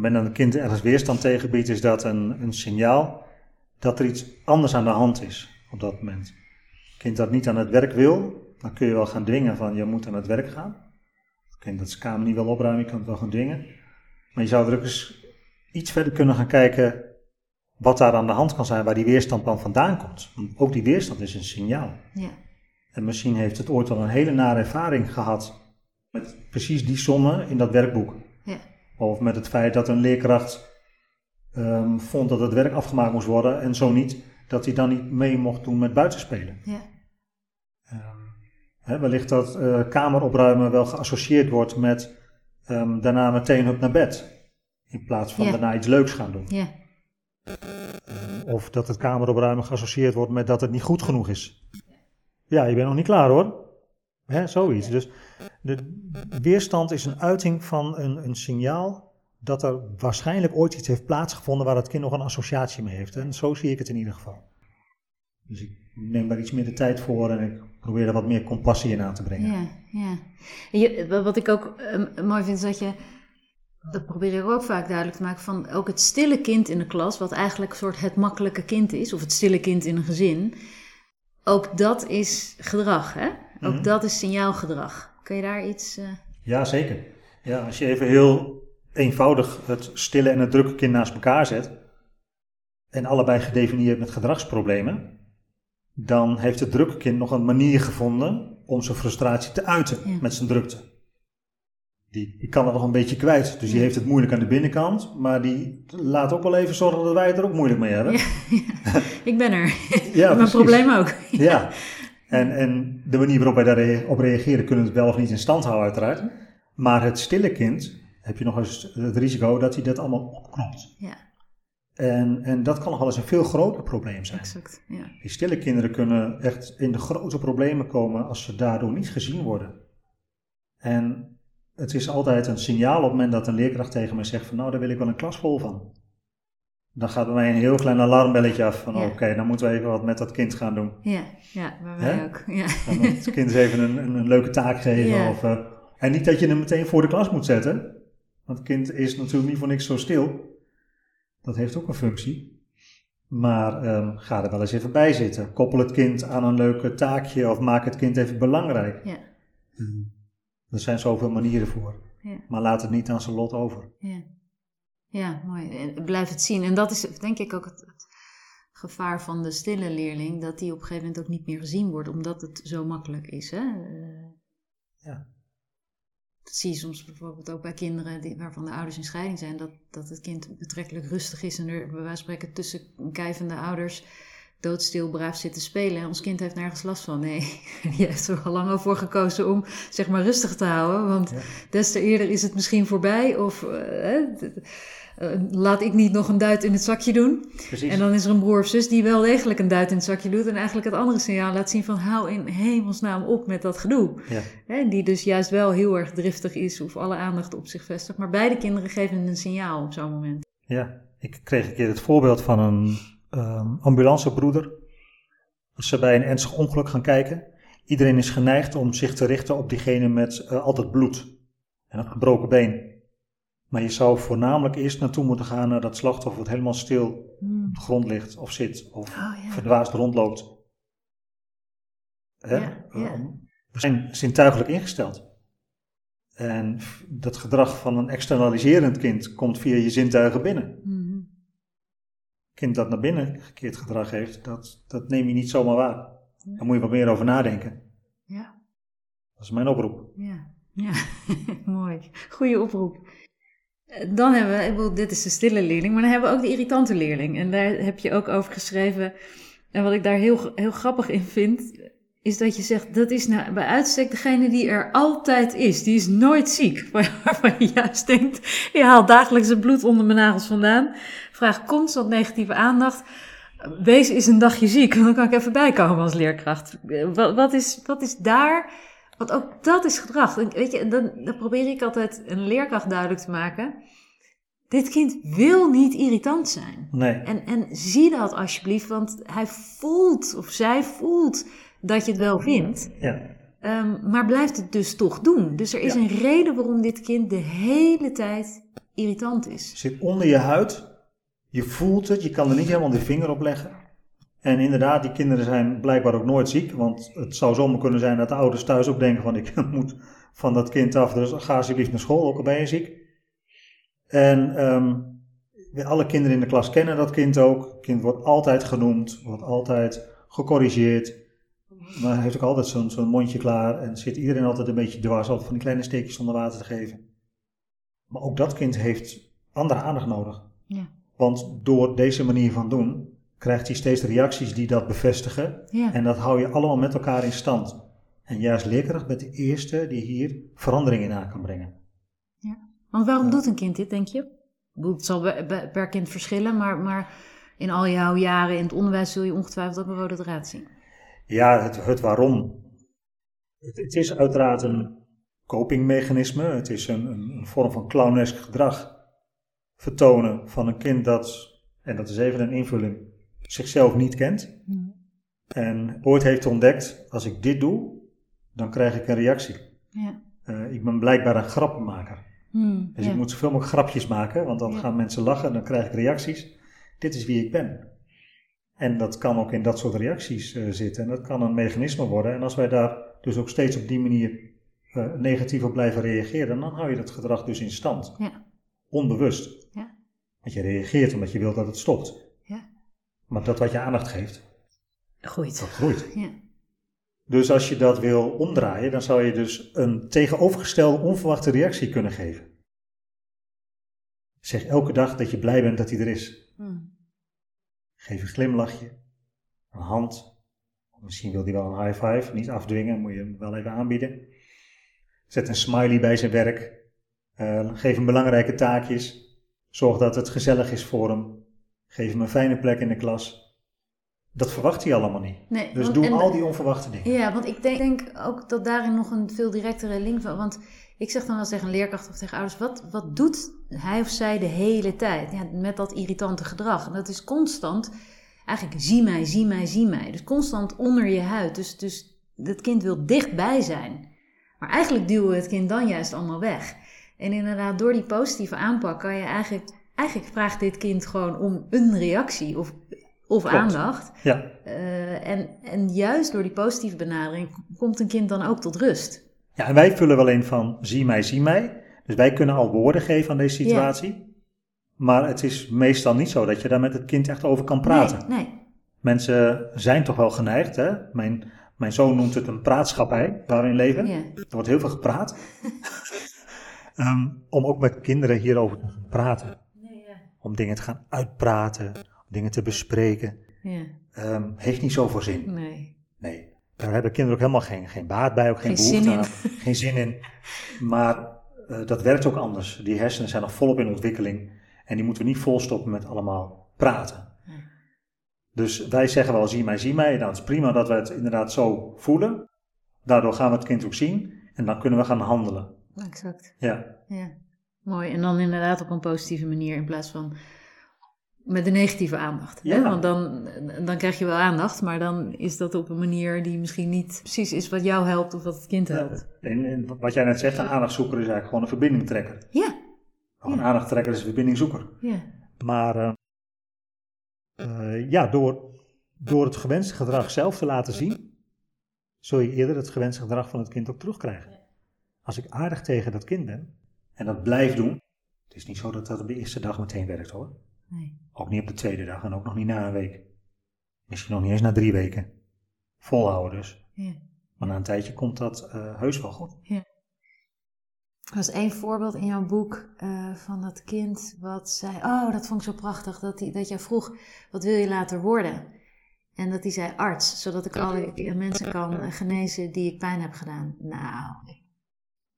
[0.02, 3.26] Wanneer een kind ergens weerstand tegen biedt, is dat een, een signaal
[3.80, 6.28] dat er iets anders aan de hand is op dat moment.
[6.28, 9.76] Een kind dat niet aan het werk wil, dan kun je wel gaan dwingen van
[9.76, 10.76] je moet aan het werk gaan.
[11.52, 13.66] Een kind dat zijn kamer niet wil opruimen, je kan het wel gaan dwingen.
[14.34, 15.26] Maar je zou er ook eens
[15.72, 17.04] iets verder kunnen gaan kijken
[17.78, 20.30] wat daar aan de hand kan zijn, waar die weerstand dan vandaan komt.
[20.36, 21.94] Want ook die weerstand is een signaal.
[22.14, 22.30] Ja.
[22.92, 25.62] En misschien heeft het ooit al een hele nare ervaring gehad
[26.10, 28.14] met precies die sommen in dat werkboek.
[28.44, 28.58] Ja.
[28.98, 30.70] Of met het feit dat een leerkracht
[31.54, 35.12] ehm, vond dat het werk afgemaakt moest worden en zo niet, dat hij dan niet
[35.12, 36.60] mee mocht doen met buitenspelen.
[36.64, 36.82] Ja.
[38.86, 42.24] Ehm, wellicht dat eh, kameropruimen wel geassocieerd wordt met
[42.66, 44.34] ehm, daarna meteen op naar bed.
[44.88, 45.52] In plaats van Ja.
[45.52, 46.46] daarna iets leuks gaan doen.
[46.48, 46.68] Ja.
[48.46, 51.68] Of dat het kameropruimen geassocieerd wordt met dat het niet goed genoeg is.
[52.46, 53.64] Ja, je bent nog niet klaar hoor.
[54.46, 54.90] Zoiets.
[54.90, 55.10] Dus
[55.62, 55.78] de
[56.42, 61.66] weerstand is een uiting van een, een signaal dat er waarschijnlijk ooit iets heeft plaatsgevonden
[61.66, 63.16] waar het kind nog een associatie mee heeft.
[63.16, 64.44] En zo zie ik het in ieder geval.
[65.48, 68.44] Dus ik neem daar iets meer de tijd voor en ik probeer er wat meer
[68.44, 69.52] compassie in aan te brengen.
[69.52, 70.18] Ja, ja.
[70.72, 72.94] Je, wat ik ook uh, mooi vind is dat je,
[73.92, 76.88] dat probeer ik ook vaak duidelijk te maken, van ook het stille kind in de
[76.88, 80.04] klas, wat eigenlijk een soort het makkelijke kind is, of het stille kind in een
[80.04, 80.54] gezin,
[81.44, 83.28] ook dat is gedrag, hè?
[83.62, 83.84] Ook Mhm.
[83.84, 85.15] dat is signaalgedrag.
[85.26, 85.98] Kun je daar iets...
[85.98, 86.08] Uh...
[86.44, 86.98] Ja, zeker.
[87.44, 91.72] Ja, als je even heel eenvoudig het stille en het drukke kind naast elkaar zet,
[92.90, 95.20] en allebei gedefinieerd met gedragsproblemen,
[95.94, 100.18] dan heeft het drukke kind nog een manier gevonden om zijn frustratie te uiten Ja.
[100.22, 100.78] met zijn drukte.
[102.10, 104.48] Die, die kan het nog een beetje kwijt, dus die heeft het moeilijk aan de
[104.48, 107.94] binnenkant, maar die laat ook wel even zorgen dat wij het er ook moeilijk mee
[107.94, 108.14] hebben.
[108.14, 108.20] Ja,
[108.84, 109.02] ja.
[109.24, 109.74] Ik ben er.
[110.14, 111.14] Ja, Mijn probleem ook.
[111.32, 111.70] Ja,
[112.40, 115.38] en, en de manier waarop wij daarop reageren kunnen we het wel of niet in
[115.38, 116.24] stand houden uiteraard.
[116.76, 120.96] Maar het stille kind heb je nog eens het risico dat hij dat allemaal opknopt.
[120.98, 121.16] Ja,
[121.94, 124.40] En, en dat kan nog wel eens een veel groter probleem zijn.
[124.40, 124.84] exact.
[124.88, 125.12] Ja.
[125.22, 129.42] Die stille kinderen kunnen echt in de grote problemen komen als ze daardoor niet gezien
[129.42, 129.74] worden.
[130.78, 131.38] En
[131.76, 134.58] het is altijd een signaal op het moment dat een leerkracht tegen mij zegt van
[134.58, 135.94] nou daar wil ik wel een klas vol van.
[136.98, 139.06] Dan gaat bij mij een heel klein alarmbelletje af van Ja.
[139.06, 140.92] oké, dan moeten we even wat met dat kind gaan doen.
[141.02, 142.24] Ja, ja, bij mij Hè?
[142.26, 142.44] ook.
[142.48, 142.66] Ja.
[142.86, 145.10] Dan moet het kind eens even een, een, een leuke taak geven.
[145.18, 145.30] Ja.
[145.30, 145.58] Of, eh,
[145.98, 147.96] en niet dat je hem meteen voor de klas moet zetten.
[148.46, 150.54] Want het kind is natuurlijk niet voor niks zo stil.
[151.42, 152.64] Dat heeft ook een functie.
[153.28, 155.54] Maar ehm, ga er wel eens even bij zitten.
[155.54, 159.06] Koppel het kind aan een leuke taakje of maak het kind even belangrijk.
[159.06, 159.18] Ja.
[160.70, 161.94] Er zijn zoveel manieren voor.
[162.22, 162.36] Ja.
[162.48, 163.84] Maar laat het niet aan zijn lot over.
[164.00, 164.22] Ja.
[165.18, 165.94] Ja, mooi.
[166.06, 166.64] Blijf het zien.
[166.64, 167.86] En dat is denk ik ook het,
[168.72, 171.90] gevaar van de stille leerling, dat die op een gegeven moment ook niet meer gezien
[171.90, 173.52] wordt, omdat het zo makkelijk is.
[173.52, 173.64] Hè?
[174.98, 175.28] Ja.
[176.44, 179.58] Dat zie je soms bijvoorbeeld ook bij kinderen die, waarvan de ouders in scheiding zijn,
[179.58, 183.56] dat, dat het kind betrekkelijk rustig is en er bij wijze van spreken tussen kijvende
[183.56, 184.04] ouders
[184.60, 186.02] doodstil braaf zit te spelen.
[186.02, 187.20] En ons kind heeft nergens last van.
[187.20, 187.40] Nee,
[187.98, 191.08] je heeft er al lang al voor gekozen om zeg maar rustig te houden.
[191.08, 191.42] Want Ja.
[191.70, 193.36] des te eerder is het misschien voorbij.
[193.38, 194.24] Of eh,
[195.18, 197.46] eh, laat ik niet nog een duit in het zakje doen.
[197.68, 197.92] Precies.
[197.92, 200.06] En dan is er een broer of zus die wel degelijk een duit in het
[200.06, 200.48] zakje doet.
[200.48, 204.14] En eigenlijk het andere signaal laat zien van hou in hemelsnaam op met dat gedoe.
[204.30, 204.42] Ja.
[204.68, 208.18] Hè, die dus juist wel heel erg driftig is of alle aandacht op zich vestigt.
[208.18, 210.46] Maar beide kinderen geven een signaal op zo'n moment.
[210.60, 212.98] Ja, ik kreeg een keer het voorbeeld van een
[213.30, 214.72] ehm, ambulancebroeder.
[215.76, 217.44] Als ze bij een ernstig ongeluk gaan kijken,
[217.86, 221.28] iedereen is geneigd om zich te richten op diegene met eh, altijd bloed
[221.88, 222.95] en een gebroken been.
[223.68, 227.08] Maar je zou voornamelijk eerst naartoe moeten gaan naar dat slachtoffer wat helemaal stil
[227.68, 229.52] op de grond ligt of zit of Oh ja.
[229.52, 230.54] verdwaasd rondloopt.
[232.38, 232.56] Hè?
[232.58, 233.14] Ja, ja.
[233.14, 233.20] Eh,
[233.72, 235.34] We zijn zintuigelijk ingesteld.
[236.34, 241.20] En dat gedrag van een externaliserend kind komt via je zintuigen binnen Mhm.
[242.54, 245.96] kind dat naar binnen gekeerd gedrag heeft, dat, dat neem je niet zomaar waar.
[246.46, 247.82] Daar moet je wat meer over nadenken.
[248.24, 248.62] Ja,
[249.36, 250.12] Dat is mijn oproep.
[250.16, 250.92] ja, ja.
[251.66, 252.00] mooi.
[252.30, 253.08] Goeie oproep.
[254.10, 256.42] Dan hebben we, ik bedoel, dit is de stille leerling, maar dan hebben we ook
[256.42, 257.40] de irritante leerling.
[257.40, 259.14] En daar heb je ook over geschreven.
[259.72, 261.72] En wat ik daar heel, heel grappig in vind,
[262.22, 265.84] is dat je zegt, dat is nou bij uitstek degene die er altijd is.
[265.84, 266.90] Die is nooit ziek.
[267.24, 270.96] Waarvan je juist denkt, je haalt dagelijks het bloed onder mijn nagels vandaan.
[271.32, 273.04] Vraag constant negatieve aandacht.
[273.84, 276.78] Wees eens een dagje ziek, dan kan ik even bijkomen als leerkracht.
[277.14, 278.70] Wat, wat, is, wat is daar...
[279.18, 280.38] Want ook dat is gedrag.
[280.38, 283.74] En Weet je, dan, dan probeer ik altijd een leerkracht duidelijk te maken.
[284.68, 286.88] Dit kind wil niet irritant zijn.
[286.92, 291.46] Nee, En, en zie dat alsjeblieft, want hij voelt of zij voelt
[291.82, 292.90] dat je het wel vindt.
[293.00, 293.22] ja,
[293.60, 295.56] Ehm, maar blijft het dus toch doen.
[295.56, 296.00] Dus er is Ja.
[296.00, 299.72] een reden waarom dit kind de hele tijd irritant is.
[299.76, 300.88] zit onder je huid.
[301.50, 303.72] Je voelt het, je kan er niet helemaal de vinger op leggen.
[304.46, 306.72] En inderdaad, die kinderen zijn blijkbaar ook nooit ziek.
[306.72, 309.96] Want het zou zomaar kunnen zijn dat de ouders thuis ook denken van ik moet
[310.34, 311.14] van dat kind af.
[311.14, 312.92] Dus ga alsjeblieft naar school, ook al ben je ziek.
[314.08, 314.96] En ehm,
[315.88, 317.66] alle kinderen in de klas kennen dat kind ook.
[317.66, 321.16] Het kind wordt altijd genoemd, wordt altijd gecorrigeerd.
[322.02, 325.00] Maar hij heeft ook altijd zo'n zo'n mondje klaar en zit iedereen altijd een beetje
[325.00, 327.10] dwars, altijd van die kleine steekjes onder water te geven.
[328.06, 330.44] Maar ook dat kind heeft andere aandacht nodig.
[330.66, 330.88] Ja.
[331.16, 335.62] Want door deze manier van doen, krijgt hij steeds reacties die dat bevestigen.
[335.66, 335.94] Ja.
[335.94, 337.84] En dat hou je allemaal met elkaar in stand.
[338.24, 341.84] En juist leerkracht bent de eerste die hier verandering in aan kan brengen.
[342.96, 344.28] Want waarom doet een kind dit, denk je?
[344.74, 345.22] Het zal
[345.72, 347.14] per kind verschillen, maar, maar
[347.58, 350.68] in al jouw jaren in het onderwijs zul je ongetwijfeld ook een rode draad zien.
[351.26, 352.64] Ja, het, het waarom.
[353.60, 354.98] Het, het, is uiteraard een
[355.46, 356.44] copingmechanisme.
[356.44, 358.96] Het is een, een vorm van clownesk gedrag
[359.76, 362.98] vertonen van een kind dat, en dat is even een invulling,
[363.52, 364.62] zichzelf niet kent.
[364.66, 364.94] Mm.
[365.48, 368.02] En ooit heeft ontdekt, als ik dit doe,
[368.54, 369.56] dan krijg ik een reactie.
[369.90, 370.22] Ja.
[370.46, 372.24] Uh, ik ben blijkbaar een grappenmaker.
[372.52, 375.64] Mm, dus ik moet zoveel mogelijk grapjes maken, want dan gaan mensen lachen en dan
[375.64, 376.60] krijg ik reacties.
[377.00, 377.88] Dit is wie ik ben.
[378.76, 381.04] En dat kan ook in dat soort reacties uh, zitten.
[381.04, 382.34] En dat kan een mechanisme worden.
[382.34, 384.40] En als wij daar dus ook steeds op die manier
[384.94, 388.16] uh, negatief op blijven reageren, dan hou je dat gedrag dus in stand.
[388.18, 388.46] Ja.
[388.90, 389.68] Onbewust.
[389.72, 389.96] Ja.
[390.42, 392.25] Want je reageert omdat je wilt dat het stopt.
[393.36, 394.44] Maar dat wat je aandacht geeft,
[395.22, 395.60] groeit.
[395.60, 396.14] Dat groeit.
[396.14, 396.30] Ja.
[397.24, 402.12] Dus als je dat wil omdraaien, dan zou je dus een tegenovergestelde onverwachte reactie kunnen
[402.12, 402.64] geven.
[404.40, 406.54] Zeg elke dag dat je blij bent dat hij er is.
[406.56, 406.98] Hmm.
[407.96, 408.98] Geef een glimlachje,
[409.72, 410.40] een hand.
[411.00, 414.28] Misschien wil hij wel een high five, niet afdwingen, moet je hem wel even aanbieden.
[415.28, 416.84] Zet een smiley bij zijn werk.
[417.38, 419.36] Uh, geef hem belangrijke taakjes.
[419.70, 421.45] Zorg dat het gezellig is voor hem.
[421.96, 423.54] Geef hem een fijne plek in de klas.
[424.32, 425.38] Dat verwacht hij allemaal niet.
[425.50, 427.12] Nee, dus doe al die onverwachte dingen.
[427.12, 430.38] Ja, want ik denk, denk, ook dat daarin nog een veel directere link van.
[430.38, 430.60] Want
[430.98, 434.08] ik zeg dan wel tegen een leerkracht of tegen ouders: wat, wat doet hij of
[434.08, 436.88] zij de hele tijd ja, met dat irritante gedrag?
[436.88, 437.92] En dat is constant,
[438.46, 440.12] eigenlijk zie mij, zie mij, zie mij.
[440.12, 441.56] Dus constant onder je huid.
[441.56, 444.08] Dus, dus het kind wil dichtbij zijn.
[444.60, 446.76] Maar eigenlijk duwen we het kind dan juist allemaal weg.
[447.18, 449.84] En inderdaad, door die positieve aanpak kan je eigenlijk.
[449.96, 452.74] Eigenlijk vraagt dit kind gewoon om een reactie of,
[453.28, 454.12] of aandacht.
[454.24, 454.44] Ja.
[454.66, 459.24] Uh, en, en juist door die positieve benadering komt een kind dan ook tot rust.
[459.54, 461.84] Ja, en wij vullen wel in van zie mij, zie mij.
[462.06, 464.34] Dus wij kunnen al woorden geven aan deze situatie.
[464.96, 467.82] Maar het is meestal niet zo dat je daar met het kind echt over kan
[467.82, 468.20] praten.
[468.28, 468.64] Nee, nee.
[469.00, 470.92] Mensen zijn toch wel geneigd, hè?
[471.12, 474.08] Mijn, mijn zoon noemt het een praatschappij waar we in leven.
[474.08, 474.16] Ja.
[474.16, 475.38] Er wordt heel veel gepraat.
[476.96, 479.58] um, om ook met kinderen hierover te praten.
[480.46, 483.38] Om dingen te gaan uitpraten, om dingen te bespreken.
[483.62, 483.84] Ja.
[484.18, 485.54] Um, heeft niet zoveel zin.
[485.54, 485.98] Nee.
[486.18, 486.54] Nee.
[486.76, 489.76] Daar hebben kinderen ook helemaal geen, geen baat bij, ook geen, geen behoefte aan, geen
[489.76, 490.26] zin in.
[490.80, 491.28] Maar
[491.68, 492.82] uh, dat werkt ook anders.
[492.84, 494.52] Die hersenen zijn nog volop in ontwikkeling
[494.86, 497.34] en die moeten we niet volstoppen met allemaal praten.
[498.52, 500.18] Dus wij zeggen wel, zie mij, zie mij.
[500.18, 502.50] Nou, het is prima dat we het inderdaad zo voelen.
[503.04, 505.74] Daardoor gaan we het kind ook zien en dan kunnen we gaan handelen.
[505.96, 506.56] Exact.
[506.58, 506.86] Ja.
[507.08, 507.32] ja.
[507.86, 508.12] Mooi.
[508.12, 510.34] En dan inderdaad op een positieve manier in plaats van
[511.44, 512.60] met de negatieve aandacht.
[512.64, 512.76] Ja.
[512.76, 512.82] Hè?
[512.82, 513.50] Want dan,
[513.86, 517.20] dan krijg je wel aandacht, maar dan is dat op een manier die misschien niet
[517.22, 519.28] precies is wat jou helpt of wat het kind helpt.
[519.42, 522.48] en, wat jij net zegt, een aandachtzoeker is eigenlijk gewoon een verbindingtrekker.
[522.50, 522.76] Ja.
[523.40, 524.90] Een aandachttrekker is een verbindingzoeker.
[525.02, 525.22] Ja.
[525.66, 526.14] Maar uh,
[527.56, 528.62] uh, ja, door,
[529.14, 531.38] door het gewenste gedrag zelf te laten zien,
[532.20, 534.60] zul je eerder het gewenste gedrag van het kind ook terugkrijgen.
[535.22, 536.84] Als ik aardig tegen dat kind ben
[537.16, 538.02] en dat blijf doen,
[538.48, 540.56] het is niet zo dat dat op de eerste dag meteen werkt hoor.
[540.88, 541.18] Nee.
[541.34, 543.22] Ook niet op de tweede dag en ook nog niet na een week.
[544.06, 545.32] Misschien nog niet eens na drie weken.
[545.98, 546.86] Volhouden dus.
[546.94, 547.14] Ja.
[547.56, 549.58] Maar na een tijdje komt dat uh, heus wel goed.
[549.62, 549.84] Ja.
[551.24, 554.96] Er was één voorbeeld in jouw boek uh, van dat kind wat zei...
[554.96, 556.20] Oh, dat vond ik zo prachtig.
[556.20, 557.16] Dat, die, dat jij vroeg,
[557.52, 558.74] wat wil je later worden?
[559.34, 563.34] En dat hij zei arts, zodat ik alle mensen kan genezen die ik pijn heb
[563.34, 563.76] gedaan.
[563.80, 564.36] Nou,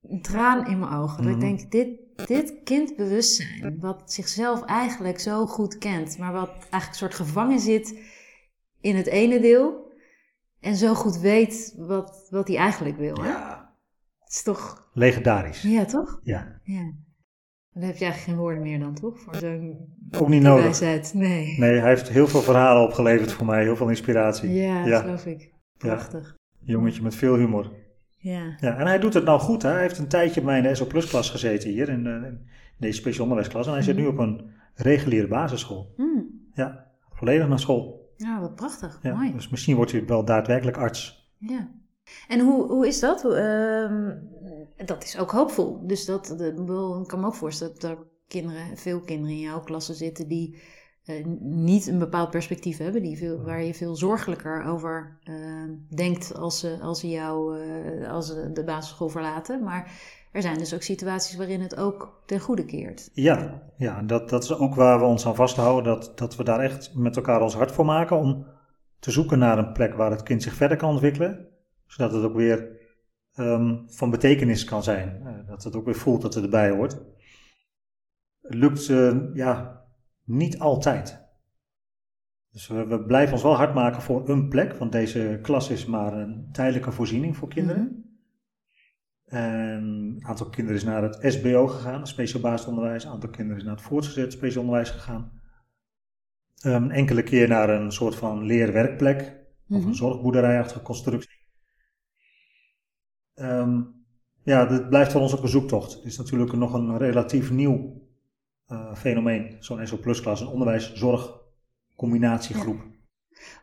[0.02, 1.22] een traan in mijn ogen.
[1.22, 1.46] Dat ik mhm.
[1.46, 1.88] denk, dit,
[2.26, 7.98] dit kindbewustzijn, wat zichzelf eigenlijk zo goed kent, maar wat eigenlijk een soort gevangen zit
[8.80, 9.92] in het ene deel
[10.60, 13.14] en zo goed weet wat, wat hij eigenlijk wil.
[13.14, 13.28] Hè?
[13.28, 13.74] Ja.
[14.18, 14.90] Het is toch...
[14.92, 15.62] Legendarisch.
[15.62, 16.20] Ja, toch?
[16.22, 16.60] Ja.
[16.62, 16.92] ja.
[17.72, 19.20] Dan heb je eigenlijk geen woorden meer dan, toch?
[19.20, 20.62] Voor zo'n Ook niet nodig.
[20.62, 21.14] Wijsheid.
[21.14, 21.58] Nee.
[21.58, 24.52] Nee, hij heeft heel veel verhalen opgeleverd voor mij, heel veel inspiratie.
[24.52, 25.00] Ja, ja.
[25.00, 25.52] geloof ik.
[25.76, 26.36] Prachtig.
[26.60, 27.72] Jongetje met veel humor.
[28.18, 28.56] Ja.
[28.60, 28.78] ja.
[28.78, 29.62] En hij doet het nou goed.
[29.62, 29.70] Hè?
[29.70, 33.22] Hij heeft een tijdje bij de SO Plus klas gezeten hier, in, in deze speciaal
[33.22, 33.66] onderwijsklas.
[33.66, 34.10] En hij zit nu mhm.
[34.10, 35.94] op een reguliere basisschool.
[35.96, 36.50] Mm.
[36.54, 38.12] Ja, volledig naar school.
[38.16, 38.98] Ja, wat prachtig.
[39.02, 39.32] Ja, Mooi.
[39.32, 41.30] Dus misschien wordt hij wel daadwerkelijk arts.
[41.38, 41.70] Ja.
[42.28, 43.24] En hoe, hoe is dat?
[43.24, 44.10] Uh,
[44.86, 45.86] dat is ook hoopvol.
[45.86, 46.40] Dus dat, dat,
[47.00, 47.98] ik kan me ook voorstellen dat er
[48.28, 50.62] kinderen, veel kinderen in jouw klasse zitten die
[51.08, 55.34] uh, niet een bepaald perspectief hebben, die veel, waar je veel zorgelijker over uh,
[55.94, 59.62] denkt als ze, als ze jou uh, als ze de basisschool verlaten.
[59.62, 59.92] Maar
[60.32, 63.10] er zijn dus ook situaties waarin het ook ten goede keert.
[63.12, 66.60] Ja, ja dat, dat is ook waar we ons aan vasthouden, dat, dat we daar
[66.60, 68.46] echt met elkaar ons hart voor maken om
[68.98, 71.46] te zoeken naar een plek waar het kind zich verder kan ontwikkelen,
[71.86, 72.76] zodat het ook weer
[73.36, 76.98] um, van betekenis kan zijn, dat het ook weer voelt dat het erbij hoort.
[78.40, 78.86] Lukt,
[79.34, 79.77] ja,
[80.28, 81.26] niet altijd.
[82.52, 85.86] Dus we, we blijven ons wel hard maken voor een plek, want deze klas is
[85.86, 87.82] maar een tijdelijke voorziening voor kinderen.
[87.82, 88.06] Mhm.
[89.38, 93.04] En een aantal kinderen is naar het SBO gegaan, speciaal basisonderwijs.
[93.04, 95.40] Een aantal kinderen is naar het voortgezet speciaal onderwijs gegaan.
[96.58, 99.20] Een enkele keer naar een soort van leerwerkplek
[99.68, 99.88] of Mhm.
[99.88, 101.46] een zorgboerderijachtige constructie.
[103.34, 103.82] Ehm,
[104.42, 105.94] ja, dit blijft voor ons ook een zoektocht.
[105.94, 108.07] Het is natuurlijk nog een relatief nieuw
[108.68, 112.80] eh, fenomeen, zo'n SO Plus klas, een onderwijs-zorg-combinatiegroep.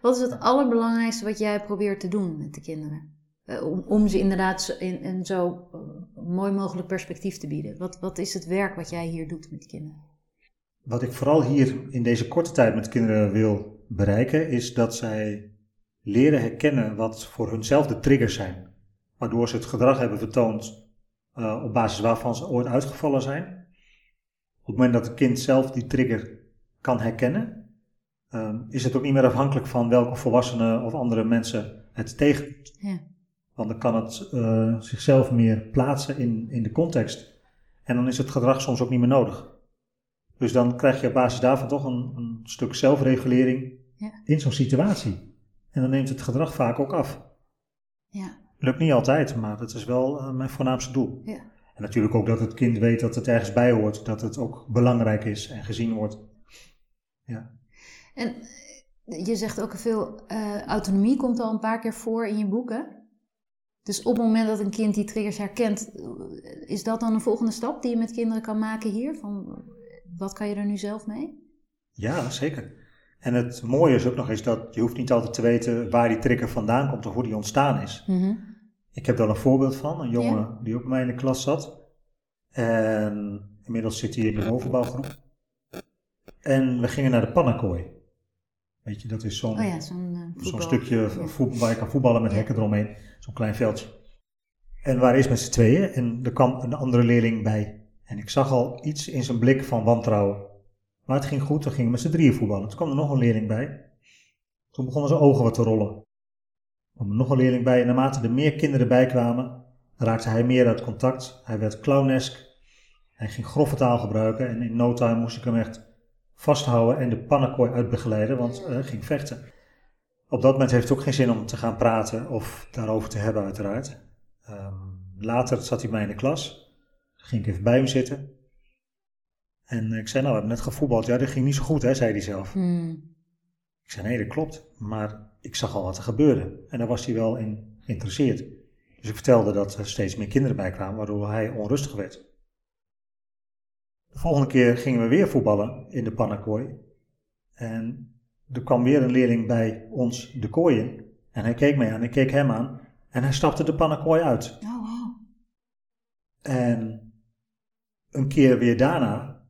[0.01, 3.13] Wat is het allerbelangrijkste wat jij probeert te doen met de kinderen?
[3.43, 5.79] Eh, om, om ze inderdaad in een zo eh,
[6.23, 7.77] mooi mogelijk perspectief te bieden.
[7.77, 10.03] Wat, wat is het werk wat jij hier doet met de kinderen?
[10.83, 15.51] Wat ik vooral hier in deze korte tijd met kinderen wil bereiken, is dat zij
[16.01, 18.73] leren herkennen wat voor hunzelf de triggers zijn.
[19.17, 20.83] Waardoor ze het gedrag hebben vertoond
[21.63, 23.64] op basis waarvan ze ooit uitgevallen zijn.
[24.65, 26.39] Op het moment dat het kind zelf die trigger
[26.81, 27.69] kan herkennen,
[28.27, 32.55] eh, is het ook niet meer afhankelijk van welke volwassenen of andere mensen het tegen.
[32.79, 32.99] Ja.
[33.53, 37.33] Want dan kan het eh, zichzelf meer plaatsen in, in de context.
[37.83, 39.53] En dan is het gedrag soms ook niet meer nodig.
[40.37, 44.11] Dus dan krijg je op basis daarvan toch een, een stuk zelfregulering Ja.
[44.23, 45.33] in zo'n situatie.
[45.71, 47.21] En dan neemt het gedrag vaak ook af.
[48.07, 51.21] Ja, Lukt niet altijd, maar dat is wel eh, mijn voornaamste doel.
[51.25, 51.53] ja.
[51.75, 54.67] En natuurlijk ook dat het kind weet dat het ergens bij hoort, dat het ook
[54.67, 56.17] belangrijk is en gezien wordt.
[57.25, 57.51] Ja,
[58.13, 58.35] En
[59.05, 63.03] je zegt ook veel, eh, autonomie komt al een paar keer voor in je boeken.
[63.83, 65.91] Dus op het moment dat een kind die triggers herkent,
[66.65, 69.15] is dat dan een volgende stap die je met kinderen kan maken hier?
[69.15, 69.63] Van,
[70.17, 71.43] wat kan je er nu zelf mee?
[71.91, 72.83] ja zeker.
[73.19, 76.09] En het mooie is ook nog eens dat je hoeft niet altijd te weten waar
[76.09, 78.03] die trigger vandaan komt of hoe die ontstaan is.
[78.07, 78.33] Mhm.
[78.95, 80.59] Ik heb daar een voorbeeld van, een jongen Ja.
[80.63, 81.79] die ook bij mij in de klas zat.
[82.51, 85.15] En inmiddels zit hij in de bovenbouwgroep.
[86.41, 87.85] En we gingen naar de pannenkooi.
[88.81, 91.27] Weet je, dat is zo'n Oh ja, zo'n eh, zo'n stukje Ja.
[91.27, 92.95] voetbal, waar je kan voetballen met hekken eromheen.
[93.19, 93.87] Zo'n klein veldje.
[94.83, 97.87] En we waren eerst met z'n tweeën en er kwam een andere leerling bij.
[98.03, 100.45] En ik zag al iets in zijn blik van wantrouwen.
[101.05, 102.67] Maar het ging goed, we gingen met z'n drieën voetballen.
[102.67, 103.89] Toen kwam er nog een leerling bij.
[104.71, 106.04] Toen begonnen zijn ogen wat te rollen.
[106.95, 109.63] Kwam er nog een leerling bij en naarmate er meer kinderen bij kwamen,
[109.97, 111.41] raakte hij meer uit contact.
[111.43, 112.53] Hij werd clownesk.
[113.11, 115.81] Hij ging grove taal gebruiken en in no time moest ik hem echt
[116.35, 119.53] vasthouden en de pannenkooi uitbegeleiden, want eh, hij ging vechten.
[120.29, 123.17] Op dat moment heeft het ook geen zin om te gaan praten of daarover te
[123.17, 123.97] hebben, uiteraard.
[124.43, 124.73] Ehm,
[125.17, 126.73] later zat hij bij mij in de klas.
[127.15, 128.29] Ging ik even bij hem zitten.
[129.65, 131.05] En ik zei, nou, we hebben net gevoetbald.
[131.05, 132.53] Ja, dat ging niet zo goed, hè, zei hij zelf.
[132.53, 133.15] Hmm.
[133.83, 134.65] Ik zei, nee, dat klopt.
[134.77, 136.65] Maar ik zag al wat er gebeurde.
[136.69, 138.37] En daar was hij wel in geïnteresseerd.
[138.99, 142.25] Dus ik vertelde dat er steeds meer kinderen bij kwamen, waardoor hij onrustig werd.
[144.07, 146.79] De volgende keer gingen we weer voetballen in de pannenkooi.
[147.53, 148.13] En
[148.51, 151.05] er kwam weer een leerling bij ons de kooi in.
[151.31, 152.81] En hij keek mij aan, ik keek hem aan.
[153.09, 154.59] En hij stapte de pannenkooi uit.
[154.63, 155.15] Oh, wow.
[156.41, 157.13] En
[158.11, 159.43] een keer weer daarna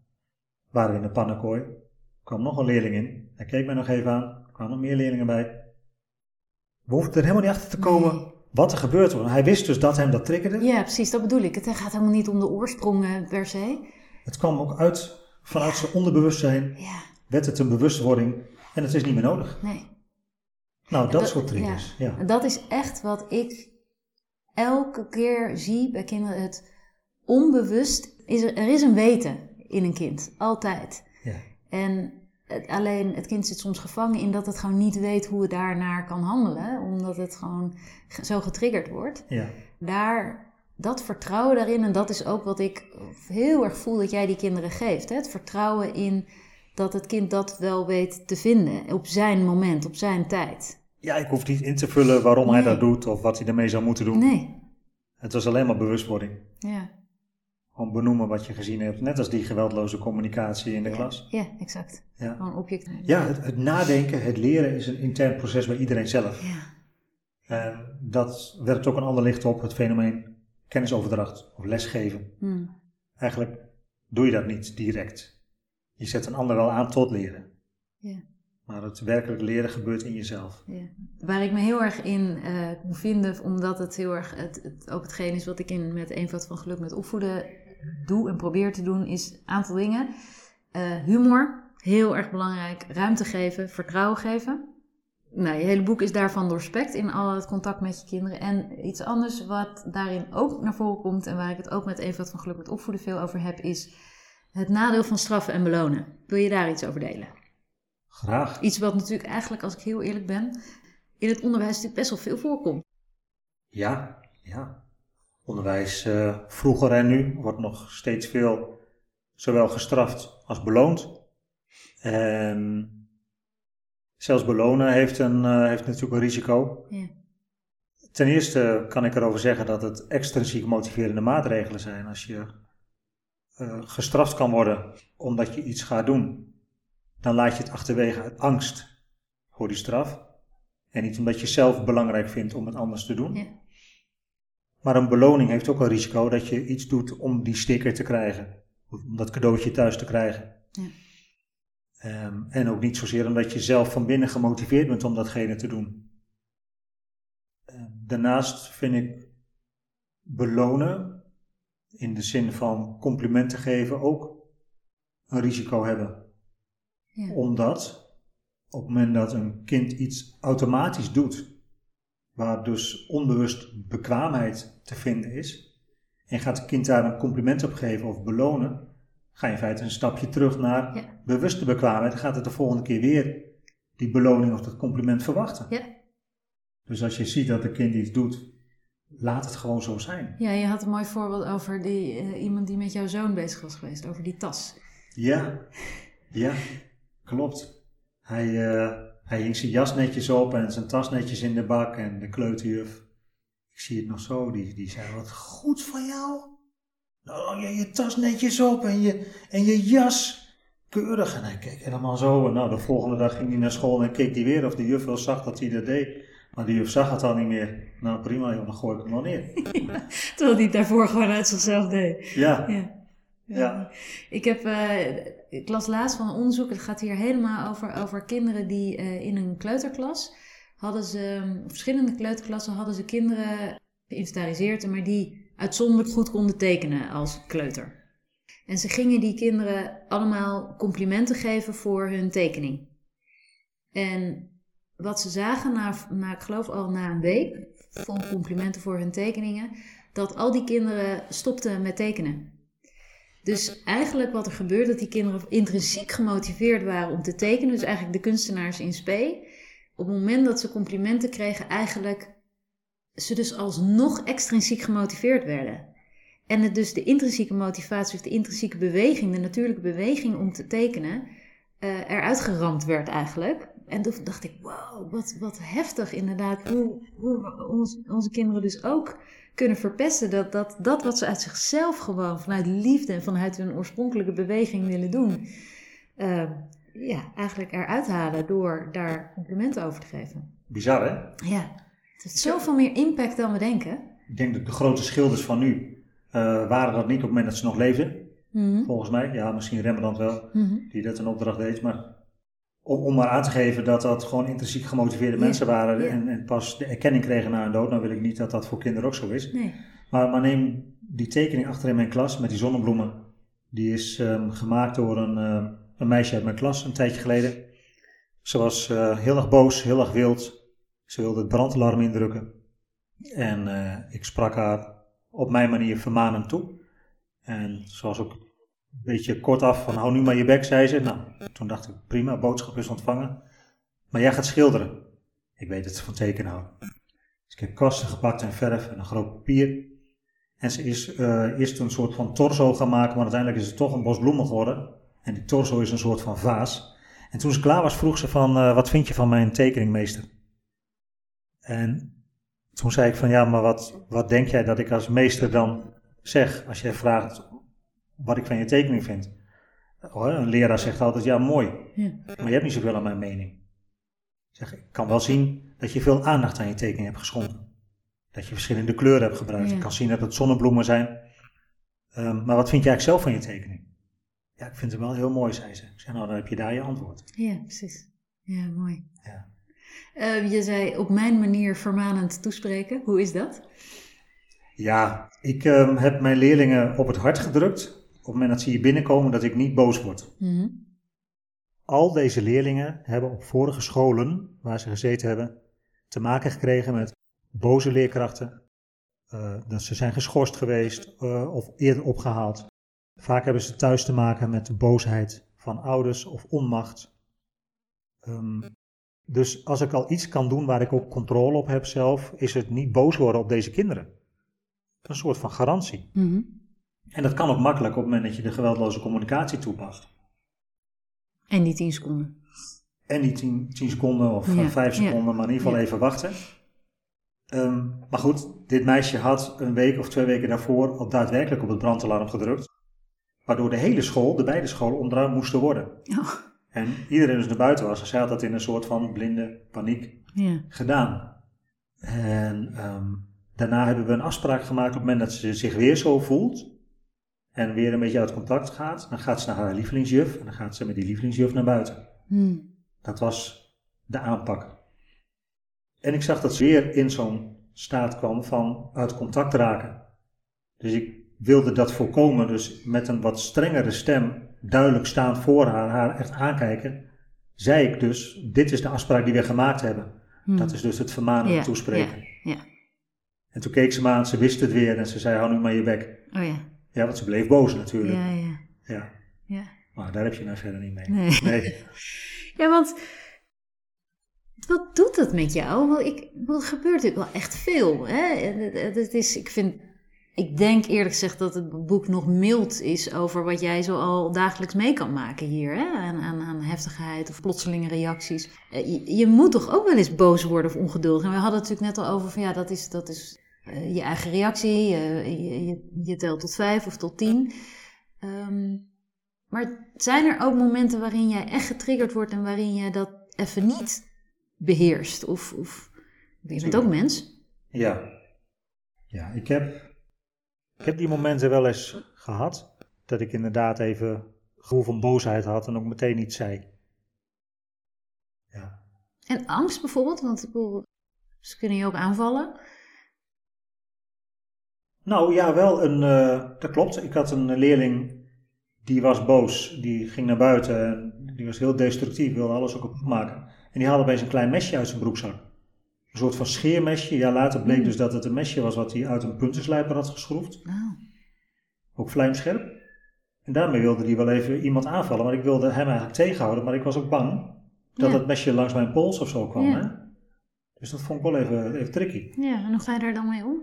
[0.70, 1.64] waren we in de pannenkooi.
[2.24, 3.32] kwam nog een leerling in.
[3.36, 4.24] Hij keek mij nog even aan.
[4.24, 5.65] Er kwamen nog meer leerlingen bij.
[6.86, 8.32] We hoefden er helemaal niet achter te komen Nee.
[8.52, 9.30] wat er gebeurd was.
[9.32, 10.60] Hij wist dus dat hem dat triggerde.
[10.66, 11.56] Ja, precies, dat bedoel ik.
[11.56, 13.88] Het gaat helemaal niet om de oorsprong per se.
[14.24, 16.76] Het kwam ook uit vanuit zijn onderbewustzijn.
[16.78, 18.36] Ja, Werd het een bewustwording.
[18.74, 19.60] En het is niet meer nodig.
[19.62, 19.88] nee.
[20.88, 21.96] Nou, dat, Dat- soort triggers.
[21.98, 22.16] Ja.
[22.18, 23.70] En Dat is echt wat ik
[24.54, 26.42] elke keer zie bij kinderen.
[26.42, 26.72] Het
[27.26, 31.04] onbewust is er, er is een weten in een kind, altijd.
[31.24, 31.34] Ja.
[31.70, 32.14] En
[32.48, 35.52] het, alleen het kind zit soms gevangen in dat het gewoon niet weet hoe het
[35.52, 37.74] daarnaar kan handelen, omdat het gewoon
[38.08, 39.24] ge- zo getriggerd wordt.
[39.30, 39.46] Ja.
[39.78, 42.84] Daar, dat vertrouwen daarin, en dat is ook wat ik
[43.28, 45.10] heel erg voel dat jij die kinderen geeft.
[45.10, 45.16] Hè?
[45.16, 46.26] Het vertrouwen in
[46.74, 50.84] dat het kind dat wel weet te vinden op zijn moment, op zijn tijd.
[51.00, 53.68] ja, ik hoef niet in te vullen waarom hij dat doet of wat hij ermee
[53.68, 54.18] zou moeten doen.
[54.18, 54.60] Nee,
[55.18, 56.32] Het was alleen maar bewustwording.
[56.60, 56.90] ja.
[57.76, 59.02] Gewoon benoemen wat je gezien hebt.
[59.02, 61.28] Net als die geweldloze communicatie in de Ja, klas.
[61.30, 62.04] Ja, exact.
[62.16, 62.34] Ja.
[62.34, 62.90] Gewoon object.
[63.02, 66.42] Ja, het, het nadenken, het leren is een intern proces bij iedereen zelf.
[66.44, 66.74] Ja,
[67.56, 70.36] En dat werpt ook een ander licht op, het fenomeen
[70.68, 72.32] kennisoverdracht of lesgeven.
[72.40, 72.66] hm.
[73.16, 73.58] Eigenlijk
[74.08, 75.44] doe je dat niet direct.
[75.94, 77.46] Je zet een ander wel aan tot leren.
[77.98, 78.20] Ja.
[78.66, 80.64] Maar het werkelijk leren gebeurt in jezelf.
[80.66, 80.82] Ja.
[81.20, 84.92] Waar ik me heel erg in eh kon vinden, omdat het heel erg het, het,
[84.92, 87.46] ook hetgeen is wat ik in met eenvoud van geluk met opvoeden
[88.06, 90.08] doe en probeer te doen, is een aantal dingen.
[90.72, 92.86] Eh, humor, heel erg belangrijk.
[92.88, 94.76] Ruimte geven, vertrouwen geven.
[95.32, 98.40] Nou, je hele boek is daarvan doorspekt in al het contact met je kinderen.
[98.40, 102.00] En iets anders wat daarin ook naar voren komt en waar ik het ook met
[102.00, 103.96] eenvoud van geluk met opvoeden veel over heb, is
[104.52, 106.06] het nadeel van straffen en belonen.
[106.28, 107.28] Wil je daar iets over delen?
[108.08, 108.62] Graag.
[108.62, 110.60] Iets wat natuurlijk eigenlijk, als ik heel eerlijk ben,
[111.18, 112.84] in het onderwijs natuurlijk best wel veel voorkomt.
[113.68, 114.85] Ja, ja.
[115.46, 118.80] Onderwijs uh, vroeger en nu wordt nog steeds veel
[119.34, 121.24] zowel gestraft als beloond.
[122.00, 122.90] En
[124.18, 126.86] zelfs belonen heeft, een, uh, heeft natuurlijk een risico.
[126.90, 127.08] Ja.
[128.12, 132.06] Ten eerste kan ik erover zeggen dat het extrinsiek motiverende maatregelen zijn.
[132.06, 132.46] Als je
[133.58, 136.54] uh, gestraft kan worden omdat je iets gaat doen,
[137.20, 139.04] dan laat je het achterwege uit angst
[139.50, 140.24] voor die straf.
[140.90, 143.36] En niet omdat je zelf belangrijk vindt om het anders te doen.
[143.36, 143.64] Ja.
[144.86, 148.04] Maar een beloning heeft ook een risico dat je iets doet om die sticker te
[148.04, 148.64] krijgen.
[148.90, 150.56] Of om dat cadeautje thuis te krijgen.
[150.72, 152.26] Ja.
[152.26, 155.68] Um, en ook niet zozeer omdat je zelf van binnen gemotiveerd bent om datgene te
[155.68, 156.12] doen.
[157.70, 159.30] Uh, daarnaast vind ik
[160.22, 161.24] belonen,
[161.88, 164.48] in de zin van complimenten geven, ook
[165.26, 166.26] een risico hebben.
[167.06, 167.34] Ja.
[167.34, 168.10] Omdat
[168.70, 171.55] op het moment dat een kind iets automatisch doet,
[172.36, 175.80] waar dus onbewust bekwaamheid te vinden is,
[176.28, 178.88] en gaat het kind daar een compliment op geven of belonen,
[179.32, 181.22] ga je in feite een stapje terug naar Ja.
[181.26, 182.12] bewuste bekwaamheid.
[182.12, 183.44] Dan gaat het de volgende keer weer
[183.96, 185.66] die beloning of dat compliment verwachten.
[185.70, 185.82] Ja.
[186.84, 188.54] Dus als je ziet dat een kind iets doet,
[189.18, 190.36] laat het gewoon zo zijn.
[190.38, 193.62] Ja, je had een mooi voorbeeld over die, eh, iemand die met jouw zoon bezig
[193.62, 194.76] was geweest, over die tas.
[195.14, 195.60] Ja,
[196.30, 196.54] ja,
[197.24, 197.84] klopt.
[198.22, 198.92] Hij, eh,
[199.26, 202.30] hij hing zijn jas netjes op en zijn tas netjes in de bak en de
[202.30, 203.04] kleuterjuf.
[203.72, 206.42] Ik zie het nog zo, die, die zei, wat goed van jou.
[207.24, 210.48] Nou, je, je tas netjes op en je, en je jas
[210.90, 211.36] keurig.
[211.36, 212.48] En hij keek helemaal zo.
[212.48, 214.86] En nou, de volgende dag ging hij naar school en keek hij weer of de
[214.86, 216.24] juf wel zag dat hij dat deed.
[216.54, 217.94] Maar de juf zag het al niet meer.
[218.02, 219.44] Nou prima, joh, dan gooi ik hem wel neer.
[220.36, 222.30] Terwijl hij het daarvoor gewoon uit zichzelf deed.
[222.30, 222.94] Ja, Ja.
[223.48, 223.92] Ja.
[224.30, 225.16] Ik, heb, eh,
[225.62, 229.22] ik las laatst van een onderzoek, het gaat hier helemaal over, over kinderen die eh,
[229.22, 230.36] in een kleuterklas
[230.76, 237.10] hadden ze, op verschillende kleuterklassen hadden ze kinderen geïnventariseerd, maar die uitzonderlijk goed konden tekenen
[237.10, 238.04] als kleuter.
[238.66, 242.88] En ze gingen die kinderen allemaal complimenten geven voor hun tekening.
[243.92, 244.50] En
[244.96, 249.12] wat ze zagen, na, na, ik geloof al na een week, van complimenten voor hun
[249.12, 249.70] tekeningen,
[250.14, 252.55] dat al die kinderen stopten met tekenen.
[253.46, 257.74] Dus eigenlijk wat er gebeurde, dat die kinderen intrinsiek gemotiveerd waren om te tekenen.
[257.74, 259.48] Dus eigenlijk de kunstenaars in spe.
[259.96, 262.34] Op het moment dat ze complimenten kregen, eigenlijk
[263.16, 265.94] ze dus alsnog extrinsiek gemotiveerd werden.
[266.48, 270.68] En het dus de intrinsieke motivatie of de intrinsieke beweging, de natuurlijke beweging om te
[270.68, 271.24] tekenen,
[271.80, 273.68] uh, eruit geramd werd eigenlijk.
[273.88, 278.84] En toen dacht ik, wow, wat, wat heftig inderdaad, hoe, hoe ons, onze kinderen dus
[278.84, 279.18] ook
[279.54, 280.30] kunnen verpesten.
[280.30, 284.88] Dat, dat dat wat ze uit zichzelf gewoon vanuit liefde en vanuit hun oorspronkelijke beweging
[284.88, 285.48] willen doen,
[286.18, 286.44] uh,
[286.94, 290.54] ja, eigenlijk eruit halen door daar complimenten over te geven.
[290.68, 291.14] bizar hè?
[291.50, 291.72] Ja,
[292.14, 294.00] het heeft zoveel meer impact dan we denken.
[294.28, 296.04] Ik denk dat de grote schilders van nu
[296.36, 298.16] uh, waren dat niet op het moment dat ze nog leefden.
[298.50, 298.84] Mhm.
[298.84, 300.74] Volgens mij, ja, misschien Rembrandt wel, Mhm.
[300.90, 301.82] die dat een opdracht deed.
[301.82, 302.15] Maar
[302.86, 306.46] om, om maar aan te geven dat dat gewoon intrinsiek gemotiveerde mensen waren en, en
[306.46, 307.90] pas de erkenning kregen na hun dood.
[307.90, 309.52] Nou wil ik niet dat dat voor kinderen ook zo is.
[309.52, 309.74] Nee.
[310.10, 313.14] Maar, maar neem die tekening achter in mijn klas met die zonnebloemen.
[313.70, 317.64] Die is ehm, gemaakt door een, eh, een meisje uit mijn klas een tijdje geleden.
[318.42, 320.64] Ze was eh, heel erg boos, heel erg wild.
[321.06, 322.54] Ze wilde het brandalarm indrukken.
[323.34, 324.94] En eh, ik sprak haar
[325.30, 326.84] op mijn manier vermanend toe.
[327.42, 328.45] En ze was ook een
[329.04, 331.00] beetje kortaf van hou nu maar je bek, zei ze.
[331.00, 331.18] Nou,
[331.54, 333.42] toen dacht ik prima, boodschap is ontvangen.
[334.10, 335.04] Maar jij gaat schilderen.
[335.56, 336.80] Ik weet ze van tekenen houdt.
[336.80, 339.86] Dus ik heb kwasten gepakt en verf en een groot papier.
[340.56, 343.78] En ze is eh, eerst een soort van torso gaan maken, maar uiteindelijk is het
[343.78, 344.90] toch een bos bloemen geworden.
[345.22, 346.96] En die torso is een soort van vaas.
[347.32, 349.92] En toen ze klaar was, vroeg ze van, eh, wat vind je van mijn tekening,
[349.92, 350.24] meester?
[351.60, 352.16] En
[352.74, 355.94] toen zei ik van, ja, maar wat, wat denk jij dat ik als meester dan
[356.22, 357.48] zeg, als jij vraagt
[358.16, 359.34] wat ik van je tekening vind?
[360.00, 362.12] Een leraar zegt altijd, ja, mooi, Ja.
[362.26, 363.52] maar je hebt niet zoveel aan mijn mening.
[364.52, 367.74] Ik zeg, ik kan wel zien dat je veel aandacht aan je tekening hebt geschonken.
[368.32, 369.70] Dat je verschillende kleuren hebt gebruikt.
[369.70, 369.76] Ja.
[369.76, 371.20] Ik kan zien dat het zonnebloemen zijn.
[372.10, 373.88] Ehm, maar wat vind jij eigenlijk zelf van je tekening?
[374.54, 375.84] Ja, ik vind het wel heel mooi, zei ze.
[375.84, 377.24] Ik zei, nou, dan heb je daar je antwoord.
[377.36, 378.10] Ja, precies.
[378.42, 379.08] Ja, mooi.
[379.24, 379.50] Ja.
[380.14, 383.02] Eh, je zei op mijn manier vermanend toespreken.
[383.06, 383.68] Hoe is dat?
[384.76, 388.05] Ja, ik ehm, heb mijn leerlingen op het hart gedrukt.
[388.26, 390.36] Op het moment dat ze hier binnenkomen, dat ik niet boos word.
[390.40, 390.68] Mhm.
[391.86, 395.58] Al deze leerlingen hebben op vorige scholen waar ze gezeten hebben
[396.08, 397.12] te maken gekregen met
[397.50, 398.64] boze leerkrachten.
[399.26, 402.66] eh, dat ze zijn geschorst geweest eh, of eerder opgehaald.
[403.16, 407.16] Vaak hebben ze thuis te maken met de boosheid van ouders of onmacht.
[408.20, 408.70] Ehm,
[409.26, 412.54] dus als ik al iets kan doen waar ik ook controle op heb zelf, is
[412.54, 414.08] het niet boos worden op deze kinderen.
[415.02, 416.10] Een soort van garantie.
[416.14, 416.42] Mhm.
[417.16, 420.08] En dat kan ook makkelijk op het moment dat je de geweldloze communicatie toepast.
[421.48, 422.44] En die tien seconden.
[423.06, 425.04] En die 10, 10 seconden of Ja, eh, 5 ja.
[425.04, 425.86] seconden, maar in ieder geval Ja.
[425.86, 426.32] even wachten.
[427.46, 431.70] Ehm, maar goed, dit meisje had een week of twee weken daarvoor al daadwerkelijk op
[431.70, 432.68] het brandalarm gedrukt.
[433.44, 435.88] Waardoor de hele school, de beide scholen, onderuit moesten worden.
[436.20, 436.30] Oh,
[436.70, 438.02] En iedereen dus naar buiten was.
[438.02, 440.62] En zij had dat in een soort van blinde paniek ja.
[440.68, 441.34] gedaan.
[442.00, 443.14] En ehm,
[443.56, 446.74] daarna hebben we een afspraak gemaakt op het moment dat ze zich weer zo voelt.
[447.56, 449.08] En weer een beetje uit contact gaat.
[449.10, 450.38] Dan gaat ze naar haar lievelingsjuf.
[450.40, 452.08] En dan gaat ze met die lievelingsjuf naar buiten.
[452.28, 452.56] Hm.
[453.02, 453.66] Dat was
[454.06, 454.68] de aanpak.
[456.00, 460.02] En ik zag dat ze weer in zo'n staat kwam van uit contact raken.
[460.78, 462.48] Dus ik wilde dat voorkomen.
[462.48, 467.06] Dus met een wat strengere stem, duidelijk staan voor haar, haar echt aankijken,
[467.54, 470.12] zei ik dus: Dit is de afspraak die we gemaakt hebben.
[470.44, 470.58] Hm.
[470.58, 472.18] Dat is dus het vermanen en Ja, toespreken.
[472.44, 472.58] ja, ja.
[473.50, 475.60] En toen keek ze me aan, ze wist het weer en ze zei: Hou nu
[475.60, 476.20] maar je bek.
[476.32, 476.74] Oh ja.
[476.96, 478.14] Ja, want ze bleef boos natuurlijk.
[478.16, 478.60] Ja, ja.
[478.84, 479.12] Ja.
[479.46, 479.64] ja.
[479.94, 481.10] Maar daar heb je nou verder niet mee.
[481.10, 481.40] Nee.
[481.44, 481.76] Nee.
[482.58, 482.96] Ja, want
[484.68, 485.88] wat doet dat met jou?
[485.90, 488.08] Want ik, wat gebeurt er wel echt veel.
[488.08, 488.36] Hè?
[488.80, 489.76] Het- is, ik, vind,
[490.36, 494.32] ik denk eerlijk gezegd dat het boek nog mild is over wat jij zo al
[494.32, 495.76] dagelijks mee kan maken hier.
[495.76, 495.86] Hè?
[495.94, 498.50] Aan, aan, aan heftigheid of plotselinge reacties.
[498.72, 501.26] Eh, Je, je moet toch ook wel eens boos worden of ongeduldig.
[501.26, 503.40] En we hadden het natuurlijk net al over van ja, dat is, dat is
[503.74, 504.90] je eigen reactie.
[504.90, 507.54] Je, je, telt tot vijf of tot tien.
[508.20, 508.78] Ehm,
[509.48, 513.66] maar zijn er ook momenten waarin jij echt getriggerd wordt en waarin je dat even
[513.66, 514.12] niet
[514.56, 515.26] beheerst?
[515.26, 515.92] Of, of
[516.42, 517.44] je bent ook mens?
[517.68, 518.14] Ja.
[519.06, 519.94] Ja, ik heb,
[520.78, 522.76] ik heb die momenten wel eens gehad.
[523.06, 526.74] Dat ik inderdaad even gevoel van boosheid had en ook meteen iets zei.
[528.48, 528.84] Ja.
[529.28, 530.84] En angst bijvoorbeeld, want ik bedoel,
[531.40, 532.60] ze kunnen je ook aanvallen.
[535.06, 537.04] Nou ja, wel een, eh, dat klopt.
[537.04, 538.24] Ik had een leerling
[538.84, 539.80] die was boos.
[539.82, 540.86] Die ging naar buiten
[541.28, 543.36] en die was heel destructief, wilde alles ook kapot maken.
[543.72, 545.34] En die haalde opeens een klein mesje uit zijn broekzak.
[546.12, 547.18] Een soort van scheermesje.
[547.18, 550.10] Ja, later bleek dus dat het een mesje was wat hij uit een puntenslijper had
[550.10, 550.66] geschroefd.
[550.66, 550.96] Nou,
[551.96, 552.74] Ook vlijmscherp.
[553.44, 555.26] En daarmee wilde hij wel even iemand aanvallen.
[555.26, 556.64] Maar ik wilde hem eigenlijk tegenhouden.
[556.64, 557.54] Maar ik was ook bang
[557.94, 558.18] dat Ja.
[558.18, 559.64] het mesje langs mijn pols of zo kwam.
[559.70, 559.80] Ja.
[559.80, 559.88] Hè?
[560.80, 562.42] Dus dat vond ik wel even, even tricky.
[562.42, 563.62] ja, en hoe ga je daar dan mee om?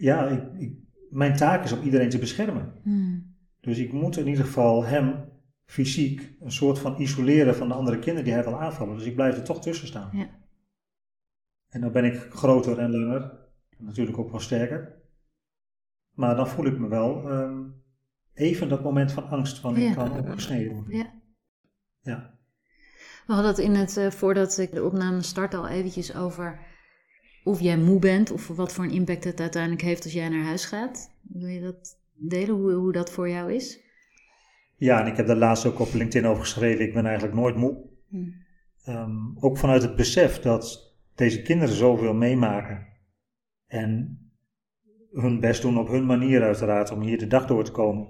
[0.00, 0.78] Ja, ik, ik,
[1.10, 2.72] mijn taak is om iedereen te beschermen.
[2.82, 3.36] Hmm.
[3.60, 5.24] Dus ik moet in ieder geval hem
[5.64, 8.96] fysiek een soort van isoleren van de andere kinderen die hij wil aanvallen.
[8.96, 10.10] Dus ik blijf er toch tussen staan.
[10.12, 10.28] Ja.
[11.68, 13.22] En dan ben ik groter en langer.
[13.78, 15.02] En natuurlijk ook wel sterker.
[16.14, 17.62] Maar dan voel ik me wel ehm,
[18.34, 19.88] even dat moment van angst van Ja.
[19.88, 20.96] ik kan opgesneden worden.
[20.96, 21.12] Ja.
[22.00, 22.38] Ja.
[23.26, 26.60] We hadden het in het, eh, voordat ik de opname start al eventjes over
[27.44, 30.44] of jij moe bent of wat voor een impact het uiteindelijk heeft als jij naar
[30.44, 31.10] huis gaat.
[31.22, 33.88] Wil je dat delen, hoe, hoe dat voor jou is?
[34.80, 36.84] ja, en ik heb daar laatst ook op LinkedIn over geschreven.
[36.84, 37.76] Ik ben eigenlijk nooit moe.
[38.08, 38.34] Hmm.
[38.84, 42.86] Ehm, ook vanuit het besef dat deze kinderen zoveel meemaken.
[43.66, 44.18] En
[45.12, 48.08] hun best doen op hun manier uiteraard om hier de dag door te komen.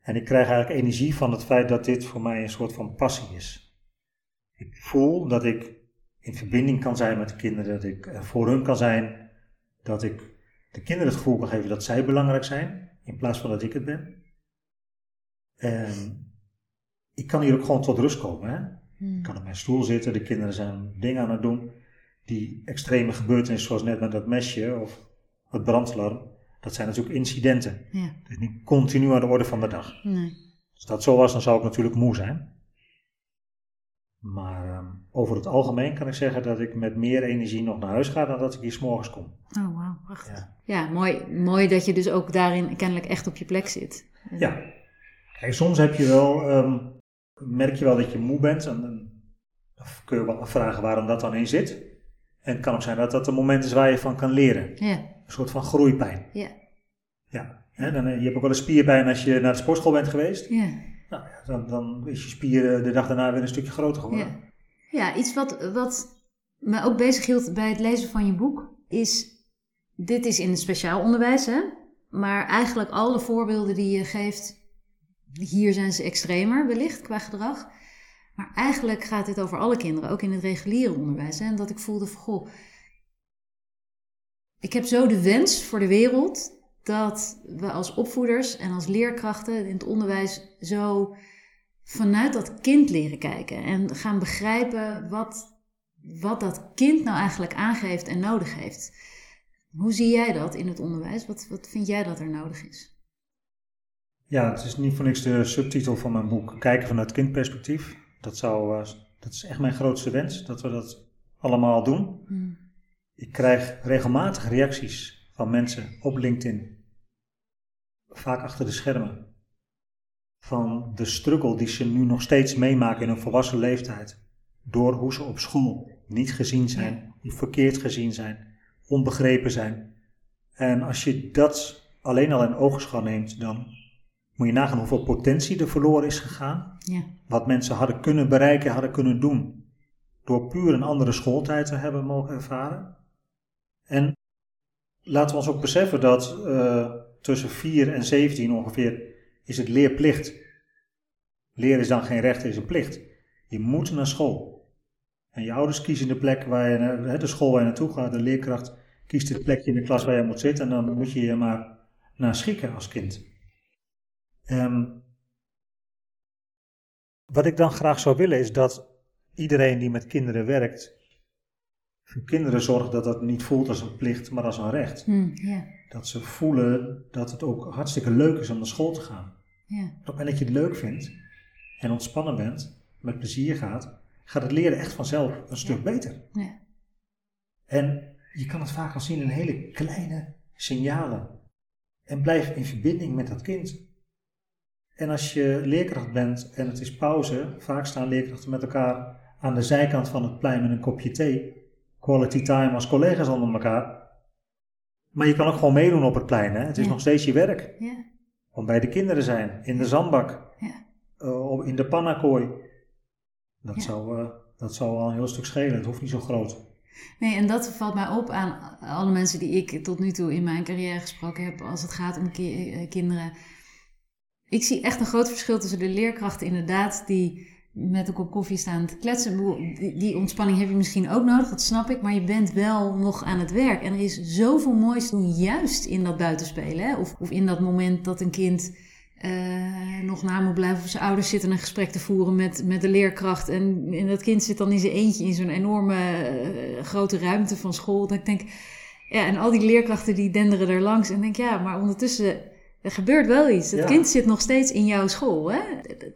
[0.00, 2.94] En ik krijg eigenlijk energie van het feit dat dit voor mij een soort van
[2.94, 3.78] passie is.
[4.54, 5.74] Ik voel dat ik
[6.20, 9.30] in verbinding kan zijn met de kinderen, dat ik er voor hun kan zijn,
[9.82, 10.36] dat ik
[10.70, 13.72] de kinderen het gevoel kan geven dat zij belangrijk zijn, in plaats van dat ik
[13.72, 14.22] het ben.
[15.56, 16.26] En
[17.14, 18.50] ik kan hier ook gewoon tot rust komen.
[18.50, 18.58] Hè?
[18.96, 19.16] Hmm.
[19.16, 21.72] Ik kan op mijn stoel zitten, de kinderen zijn dingen aan het doen.
[22.24, 25.06] Die extreme gebeurtenissen, zoals net met dat mesje of
[25.48, 27.86] het brandalarm, dat zijn natuurlijk incidenten.
[27.92, 30.04] Ja, Het is niet continu aan de orde van de dag.
[30.04, 30.46] nee.
[30.74, 32.56] Als dat zo was, dan zou ik natuurlijk moe zijn.
[34.18, 37.88] Maar ehm, over het algemeen kan ik zeggen dat ik met meer energie nog naar
[37.90, 39.24] huis ga dan dat ik hier 's morgens kom.
[39.58, 40.36] Oh, wauw, prachtig.
[40.36, 40.56] Ja.
[40.64, 44.06] Ja, mooi, mooi dat je dus ook daarin kennelijk echt op je plek zit.
[44.38, 44.60] Ja.
[45.40, 46.78] Kijk, soms heb je wel, ehm,
[47.40, 48.66] merk je wel dat je moe bent.
[48.66, 49.08] En dan
[50.04, 51.86] kun je wel afvragen waarom dat dan in zit.
[52.40, 54.70] En het kan ook zijn dat dat een moment is waar je van kan leren.
[54.74, 56.26] Ja, Een soort van groeipijn.
[56.32, 56.48] ja,
[57.28, 57.66] Ja.
[57.72, 60.08] Hè, dan, eh, je hebt ook wel een spierpijn als je naar de sportschool bent
[60.08, 60.48] geweest.
[60.48, 60.68] ja.
[61.08, 64.02] Nou, ja, dan, dan is je spier eh, de dag daarna weer een stukje groter
[64.02, 64.26] geworden.
[64.90, 66.22] Ja, ja iets wat, wat
[66.58, 69.36] me ook bezighield bij het lezen van je boek is...
[70.00, 71.60] Dit is in het speciaal onderwijs, hè?
[72.10, 74.56] Maar eigenlijk alle voorbeelden die je geeft...
[75.32, 77.68] Hier zijn ze extremer, wellicht, qua gedrag.
[78.34, 81.38] Maar eigenlijk gaat dit over alle kinderen, ook in het reguliere onderwijs.
[81.38, 81.44] Hè?
[81.44, 82.48] En dat ik voelde van, goh...
[84.60, 86.57] Ik heb zo de wens voor de wereld
[86.88, 91.14] dat we als opvoeders en als leerkrachten in het onderwijs zo
[91.84, 95.58] vanuit dat kind leren kijken en gaan begrijpen wat,
[96.20, 98.92] wat dat kind nou eigenlijk aangeeft en nodig heeft.
[99.76, 101.26] Hoe zie jij dat in het onderwijs?
[101.26, 102.96] Wat, wat vind jij dat er nodig is?
[104.26, 106.56] Ja, het is niet voor niks de subtitel van mijn boek.
[106.58, 107.96] Kijken vanuit kindperspectief.
[108.20, 108.86] Dat, zou, uh,
[109.18, 111.06] dat is echt mijn grootste wens, dat we dat
[111.38, 112.20] allemaal doen.
[112.26, 112.58] Hmm.
[113.14, 116.77] Ik krijg regelmatig reacties van mensen op LinkedIn.
[118.08, 119.26] Vaak achter de schermen.
[120.38, 124.22] Van de struggle die ze nu nog steeds meemaken in hun volwassen leeftijd.
[124.62, 127.32] Door hoe ze op school niet gezien zijn, ja.
[127.32, 128.56] verkeerd gezien zijn,
[128.86, 129.94] onbegrepen zijn.
[130.54, 133.66] En als je dat alleen al in oogschouw neemt, dan
[134.34, 136.76] moet je nagaan hoeveel potentie er verloren is gegaan.
[136.78, 137.02] Ja.
[137.28, 139.66] Wat mensen hadden kunnen bereiken, hadden kunnen doen.
[140.24, 142.96] Door puur een andere schooltijd te hebben mogen ervaren.
[143.84, 144.12] En
[145.02, 149.02] laten we ons ook beseffen dat uh, tussen 4 en 17 ongeveer
[149.44, 150.34] is het leerplicht.
[151.52, 153.00] Leren is dan geen recht, is een plicht.
[153.46, 154.66] Je moet naar school.
[155.30, 158.20] En je ouders kiezen de plek waar je, de school waar je naartoe gaat, de
[158.20, 161.20] leerkracht kiest het plekje in de klas waar je moet zitten en dan moet je
[161.20, 161.78] je maar
[162.16, 163.26] naar schikken als kind.
[164.46, 165.02] Um,
[167.24, 168.88] wat ik dan graag zou willen is dat
[169.34, 170.96] iedereen die met kinderen werkt,
[172.04, 175.04] voor kinderen zorgt dat dat niet voelt als een plicht, maar als een recht.
[175.04, 175.32] Hmm,
[175.88, 179.36] Dat ze voelen dat het ook hartstikke leuk is om naar school te gaan.
[179.68, 181.12] Op het moment dat je het leuk vindt
[181.80, 186.22] en ontspannen bent, met plezier gaat, gaat het leren echt vanzelf een stuk beter.
[186.32, 186.58] Ja.
[187.66, 191.28] En je kan het vaak al zien in hele kleine signalen.
[192.04, 193.86] En blijf in verbinding met dat kind.
[194.94, 199.54] En als je leerkracht bent en het is pauze, vaak staan leerkrachten met elkaar aan
[199.54, 201.66] de zijkant van het plein met een kopje thee.
[202.00, 203.97] Quality time als collega's onder elkaar.
[205.18, 206.54] Maar je kan ook gewoon meedoen op het plein.
[206.54, 206.64] Hè?
[206.64, 207.74] Het is nog steeds je werk.
[207.78, 208.04] Ja.
[208.50, 210.86] Om bij de kinderen zijn, in de zandbak, ja.
[211.18, 212.48] uh, in de pannakooi.
[213.60, 215.74] Dat, zou, uh, dat zou al een heel stuk schelen.
[215.74, 216.56] Het hoeft niet zo groot.
[217.18, 220.42] Nee, en dat valt mij op aan alle mensen die ik tot nu toe in
[220.42, 223.32] mijn carrière gesproken heb als het gaat om ki eh, kinderen.
[224.44, 227.48] Ik zie echt een groot verschil tussen de leerkrachten inderdaad die
[227.78, 229.36] met een kop koffie staan te kletsen.
[229.56, 232.02] Die, die, ontspanning heb je misschien ook nodig, dat snap ik.
[232.02, 233.82] Maar je bent wel nog aan het werk.
[233.82, 236.84] En er is zoveel moois doen juist in dat buitenspelen.
[236.84, 236.96] Hè?
[236.96, 238.72] Of, of in dat moment dat een kind
[239.24, 242.80] uh, nog na moet blijven of zijn ouders zitten een gesprek te voeren met, met
[242.80, 243.48] de leerkracht.
[243.48, 247.56] En, en dat kind zit dan in zijn eentje in zo'n enorme uh, grote ruimte
[247.56, 248.06] van school.
[248.06, 248.40] Dat ik denk,
[249.08, 251.10] ja, en al die leerkrachten die denderen er langs.
[251.10, 252.36] En denk, ja, maar ondertussen,
[252.80, 253.70] er gebeurt wel iets.
[253.70, 255.52] Het kind zit nog steeds in jouw school.
[255.52, 255.60] Hè?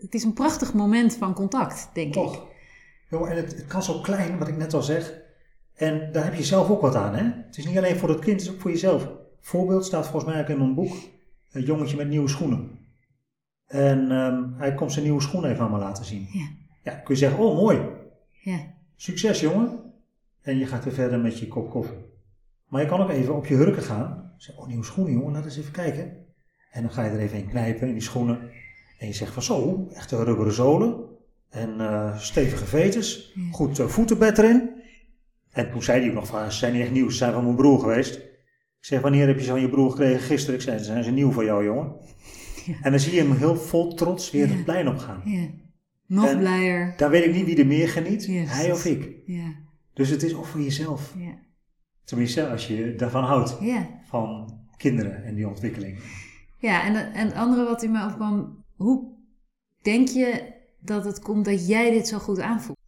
[0.00, 2.34] Het is een prachtig moment van contact, denk Toch.
[2.34, 2.40] ik.
[3.10, 5.20] Jo, en het, het kan zo klein, wat ik net al zeg.
[5.74, 7.24] En daar heb je zelf ook wat aan, hè?
[7.46, 9.08] Het is niet alleen voor het kind, het is ook voor jezelf.
[9.40, 10.92] Voorbeeld staat volgens mij ook in mijn boek.
[11.52, 12.78] Een jongetje met nieuwe schoenen.
[13.66, 16.28] En um, hij komt zijn nieuwe schoenen even aan me laten zien.
[16.32, 16.48] Ja.
[16.82, 17.80] ja, kun je zeggen, oh mooi.
[18.30, 18.58] Ja.
[18.96, 19.78] Succes jongen.
[20.42, 21.98] En je gaat weer verder met je kop koffie.
[22.68, 24.32] Maar je kan ook even op je hurken gaan.
[24.36, 26.21] Zeg, oh nieuwe schoenen jongen, laat eens even kijken.
[26.72, 28.50] En dan ga je er even in knijpen in die schoenen.
[28.98, 31.10] En je zegt van zo, echte rubberen zolen.
[31.50, 33.32] En uh, stevige veters.
[33.34, 33.42] Ja.
[33.50, 34.70] Goed uh, voetenbed erin.
[35.50, 37.44] En toen zei hij ook nog van, ze zijn niet echt nieuw, ze zijn van
[37.44, 38.14] mijn broer geweest.
[38.14, 40.20] Ik zeg, wanneer heb je ze van je broer gekregen?
[40.20, 40.54] Gisteren.
[40.54, 41.92] Ik zei, ze zijn ze nieuw voor jou jongen.
[42.82, 45.22] En dan zie je hem heel vol trots weer het plein opgaan.
[45.24, 45.48] Ja.
[46.06, 46.94] Nog en blijer.
[46.96, 49.16] Daar weet ik niet wie er meer geniet, hij of ik.
[49.26, 49.54] Ja.
[49.94, 51.14] Dus het is ook voor jezelf.
[51.18, 51.38] Ja.
[52.04, 53.56] Tenminste, als je daarvan houdt.
[53.60, 53.88] Ja.
[54.08, 55.98] Van kinderen en die ontwikkeling.
[56.62, 58.64] Ja, en, en het andere wat in mij opkwam.
[58.76, 59.16] Hoe
[59.80, 62.78] denk je dat het komt dat jij dit zo goed aanvoelt?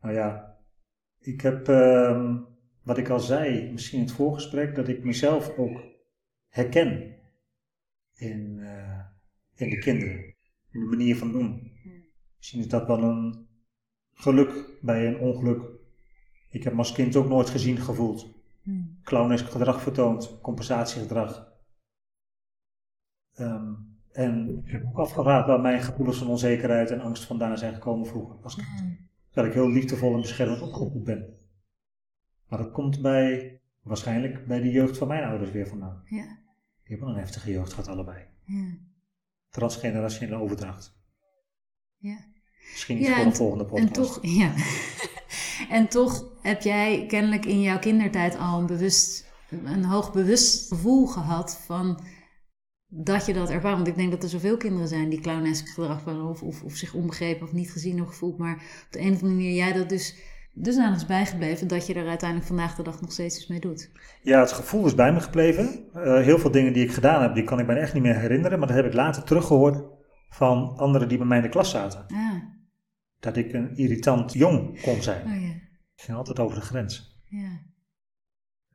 [0.00, 0.58] Nou ja,
[1.20, 2.36] ik heb, uh,
[2.82, 5.82] wat ik al zei, misschien in het voorgesprek, dat ik mezelf ook
[6.48, 7.16] herken
[8.14, 9.00] in, uh,
[9.54, 10.34] in de kinderen.
[10.70, 11.72] In de manier van doen.
[12.36, 13.48] Misschien is dat wel een
[14.12, 15.62] geluk bij een ongeluk.
[16.50, 18.34] Ik heb me als kind ook nooit gezien gevoeld.
[18.62, 18.98] Hmm.
[19.02, 21.56] Clownesk gedrag vertoond, compensatiegedrag.
[23.40, 27.74] Um, en ik heb ook afgevraagd waar mijn gevoelens van onzekerheid en angst vandaan zijn
[27.74, 28.68] gekomen vroeger als kind.
[28.68, 29.08] Hmm.
[29.32, 31.36] Dat ik heel liefdevol en beschermend opgevoed ben.
[32.48, 36.02] Maar dat komt bij, waarschijnlijk bij de jeugd van mijn ouders weer vandaan.
[36.04, 36.38] Ja.
[36.82, 38.24] Die hebben een heftige jeugd gehad, allebei.
[38.44, 38.76] Ja.
[39.50, 40.96] Transgenerationele overdracht.
[41.96, 42.18] Ja.
[42.70, 43.86] Misschien iets voor een volgende podcast.
[43.86, 44.52] En toch, ja.
[45.76, 51.06] en toch heb jij kennelijk in jouw kindertijd al een, bewust, een hoog bewust gevoel
[51.06, 52.00] gehad van
[52.88, 53.74] dat je dat ervaart.
[53.76, 56.76] Want ik denk dat er zoveel kinderen zijn die clownesk gedrag hebben of, of, of
[56.76, 58.38] zich onbegrepen of niet gezien of gevoeld.
[58.38, 60.16] Maar op de een of andere manier jij dat dus
[60.52, 63.90] dusdanig is bijgebleven dat je er uiteindelijk vandaag de dag nog steeds iets mee doet.
[64.22, 65.84] Ja, het gevoel is bij me gebleven.
[65.94, 68.16] Uh, heel veel dingen die ik gedaan heb, die kan ik me echt niet meer
[68.18, 68.58] herinneren.
[68.58, 69.82] Maar dat heb ik later teruggehoord
[70.28, 72.04] van anderen die bij mij in de klas zaten.
[72.08, 72.34] Ah,
[73.20, 75.26] Dat ik een irritant jong kon zijn.
[75.26, 75.48] oh ja.
[75.94, 77.22] Ik ging altijd over de grens.
[77.28, 77.66] ja.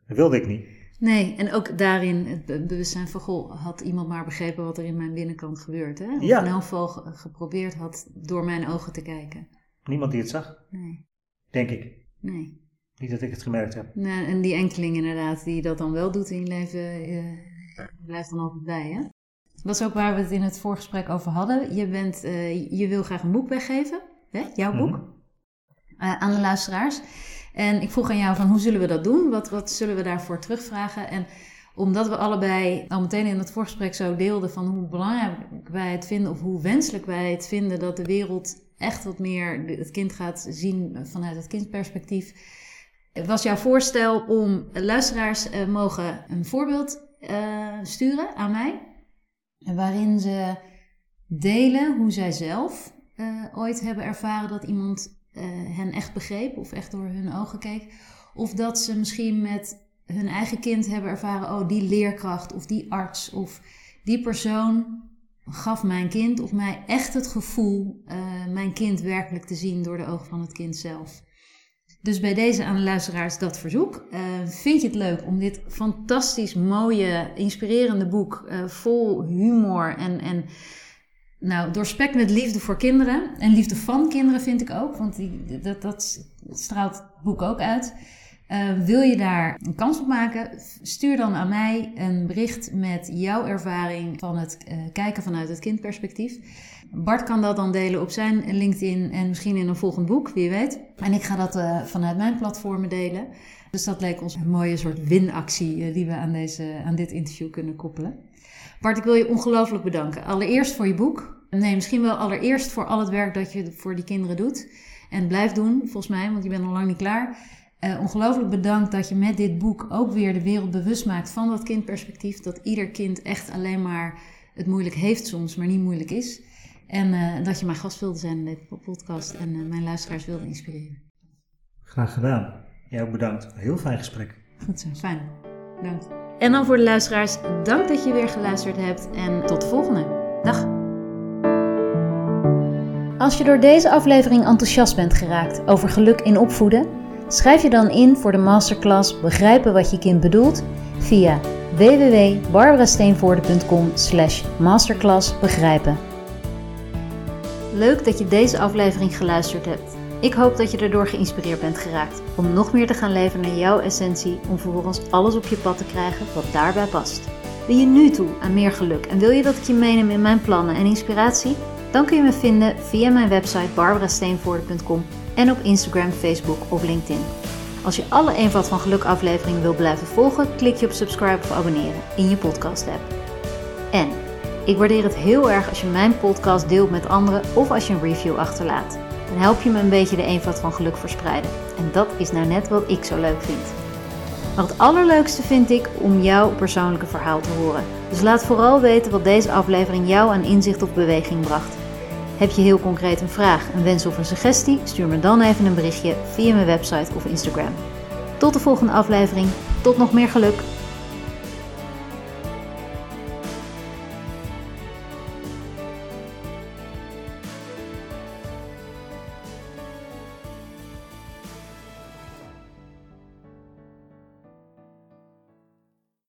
[0.08, 0.66] Dat wilde ik niet.
[1.04, 4.84] Nee, en ook daarin het be- bewustzijn van, goh, had iemand maar begrepen wat er
[4.86, 6.00] in mijn binnenkant gebeurt.
[6.00, 6.16] Hè?
[6.16, 6.40] Of Ja.
[6.40, 9.48] in elk geval ge- geprobeerd had door mijn ogen te kijken.
[9.84, 11.06] Niemand die het zag, Nee,
[11.52, 12.06] denk ik.
[12.20, 12.62] nee.
[12.96, 13.96] Niet dat ik het gemerkt heb.
[13.96, 18.30] Nou, en die enkeling inderdaad, die dat dan wel doet in je leven, eh, blijft
[18.30, 19.02] dan altijd bij, hè?
[19.64, 21.76] Dat is ook waar we het in het voorgesprek over hadden.
[21.76, 24.02] Je, bent, eh, je wil graag een boek weggeven,
[24.32, 24.44] hè?
[24.56, 25.02] jouw boek, Mhm.
[25.98, 27.02] eh, aan de luisteraars.
[27.54, 29.30] En ik vroeg aan jou van, hoe zullen we dat doen?
[29.30, 31.10] Wat, wat zullen we daarvoor terugvragen?
[31.10, 31.26] En
[31.76, 35.38] omdat we allebei al meteen in het voorgesprek zo deelden van hoe belangrijk
[35.72, 36.32] wij het vinden...
[36.32, 40.46] of hoe wenselijk wij het vinden dat de wereld echt wat meer het kind gaat
[40.50, 42.34] zien vanuit het kindperspectief...
[43.26, 48.82] was jouw voorstel om luisteraars eh, mogen een voorbeeld eh, sturen aan mij...
[49.58, 50.56] waarin ze
[51.28, 55.23] delen hoe zij zelf eh, ooit hebben ervaren dat iemand
[55.76, 57.94] hen echt begreep of echt door hun ogen keek.
[58.34, 62.92] Of dat ze misschien met hun eigen kind hebben ervaren, oh die leerkracht of die
[62.92, 63.62] arts of
[64.04, 65.02] die persoon
[65.46, 69.98] gaf mijn kind of mij echt het gevoel eh, mijn kind werkelijk te zien door
[69.98, 71.24] de ogen van het kind zelf.
[72.02, 74.06] Dus bij deze aan de luisteraars dat verzoek.
[74.12, 80.20] Eh, vind je het leuk om dit fantastisch mooie, inspirerende boek eh, vol humor en,
[80.20, 80.46] en
[81.44, 83.30] nou, doorspekt met liefde voor kinderen.
[83.40, 87.60] En liefde van kinderen vind ik ook, want die, dat, dat straalt het boek ook
[87.60, 87.94] uit.
[88.48, 90.50] Eh, wil je daar een kans op maken?
[90.82, 95.60] Stuur dan aan mij een bericht met jouw ervaring van het eh, kijken vanuit het
[95.60, 96.40] kindperspectief.
[96.92, 100.50] Bart kan dat dan delen op zijn LinkedIn en misschien in een volgend boek, wie
[100.50, 100.80] weet.
[100.96, 103.28] En ik ga dat eh, vanuit mijn platformen delen.
[103.72, 107.52] Dus dat leek ons een mooie soort winactie die we aan, deze, aan dit interview
[107.52, 108.20] kunnen koppelen.
[108.84, 110.24] Bart, ik wil je ongelooflijk bedanken.
[110.24, 111.46] Allereerst voor je boek.
[111.50, 114.68] Nee, misschien wel allereerst voor al het werk dat je voor die kinderen doet.
[115.10, 117.38] En blijft doen, volgens mij, want je bent nog lang niet klaar.
[117.80, 121.50] Uh, ongelooflijk bedankt dat je met dit boek ook weer de wereld bewust maakt van
[121.50, 122.40] dat kindperspectief.
[122.40, 124.20] Dat ieder kind echt alleen maar
[124.54, 126.42] het moeilijk heeft soms, maar niet moeilijk is.
[126.88, 130.26] En uh, dat je mijn gast wilde zijn in deze podcast en uh, mijn luisteraars
[130.26, 131.02] wilde inspireren.
[131.84, 132.54] Graag gedaan.
[132.90, 133.54] Jij ook bedankt.
[133.56, 134.36] Heel fijn gesprek.
[134.66, 135.30] Goed zo, fijn.
[135.76, 136.23] Bedankt.
[136.44, 140.06] En dan voor de luisteraars, dank dat je weer geluisterd hebt en tot de volgende.
[140.44, 140.66] Dag.
[143.18, 146.88] Als je door deze aflevering enthousiast bent geraakt over geluk in opvoeden,
[147.28, 150.64] schrijf je dan in voor de masterclass Begrijpen wat je kind bedoelt
[150.98, 151.40] via
[151.76, 155.98] www.barbarasteenvoorde.com slash masterclass begrijpen.
[157.74, 159.93] Leuk dat je deze aflevering geluisterd hebt.
[160.24, 163.56] Ik hoop dat je erdoor geïnspireerd bent geraakt om nog meer te gaan leven naar
[163.56, 167.22] jouw essentie om vervolgens alles op je pad te krijgen wat daarbij past.
[167.68, 170.22] Ben je nu toe aan meer geluk en wil je dat ik je meeneem in
[170.22, 171.56] mijn plannen en inspiratie?
[171.92, 175.06] Dan kun je me vinden via mijn website barbarasteenvoorde.com
[175.36, 177.24] en op Instagram, Facebook of LinkedIn.
[177.82, 181.52] Als je alle Eenvoud van Geluk afleveringen wil blijven volgen, klik je op subscribe of
[181.52, 183.14] abonneren in je podcast app.
[183.92, 184.10] En
[184.66, 187.94] ik waardeer het heel erg als je mijn podcast deelt met anderen of als je
[187.94, 188.98] een review achterlaat.
[189.34, 191.52] Dan help je me een beetje de eenvoud van geluk verspreiden.
[191.78, 193.74] En dat is nou net wat ik zo leuk vind.
[194.56, 197.84] Maar het allerleukste vind ik om jouw persoonlijke verhaal te horen.
[198.10, 201.76] Dus laat vooral weten wat deze aflevering jou aan inzicht of beweging bracht.
[202.38, 204.80] Heb je heel concreet een vraag, een wens of een suggestie?
[204.84, 207.74] Stuur me dan even een berichtje via mijn website of Instagram.
[208.38, 209.48] Tot de volgende aflevering.
[209.82, 210.62] Tot nog meer geluk.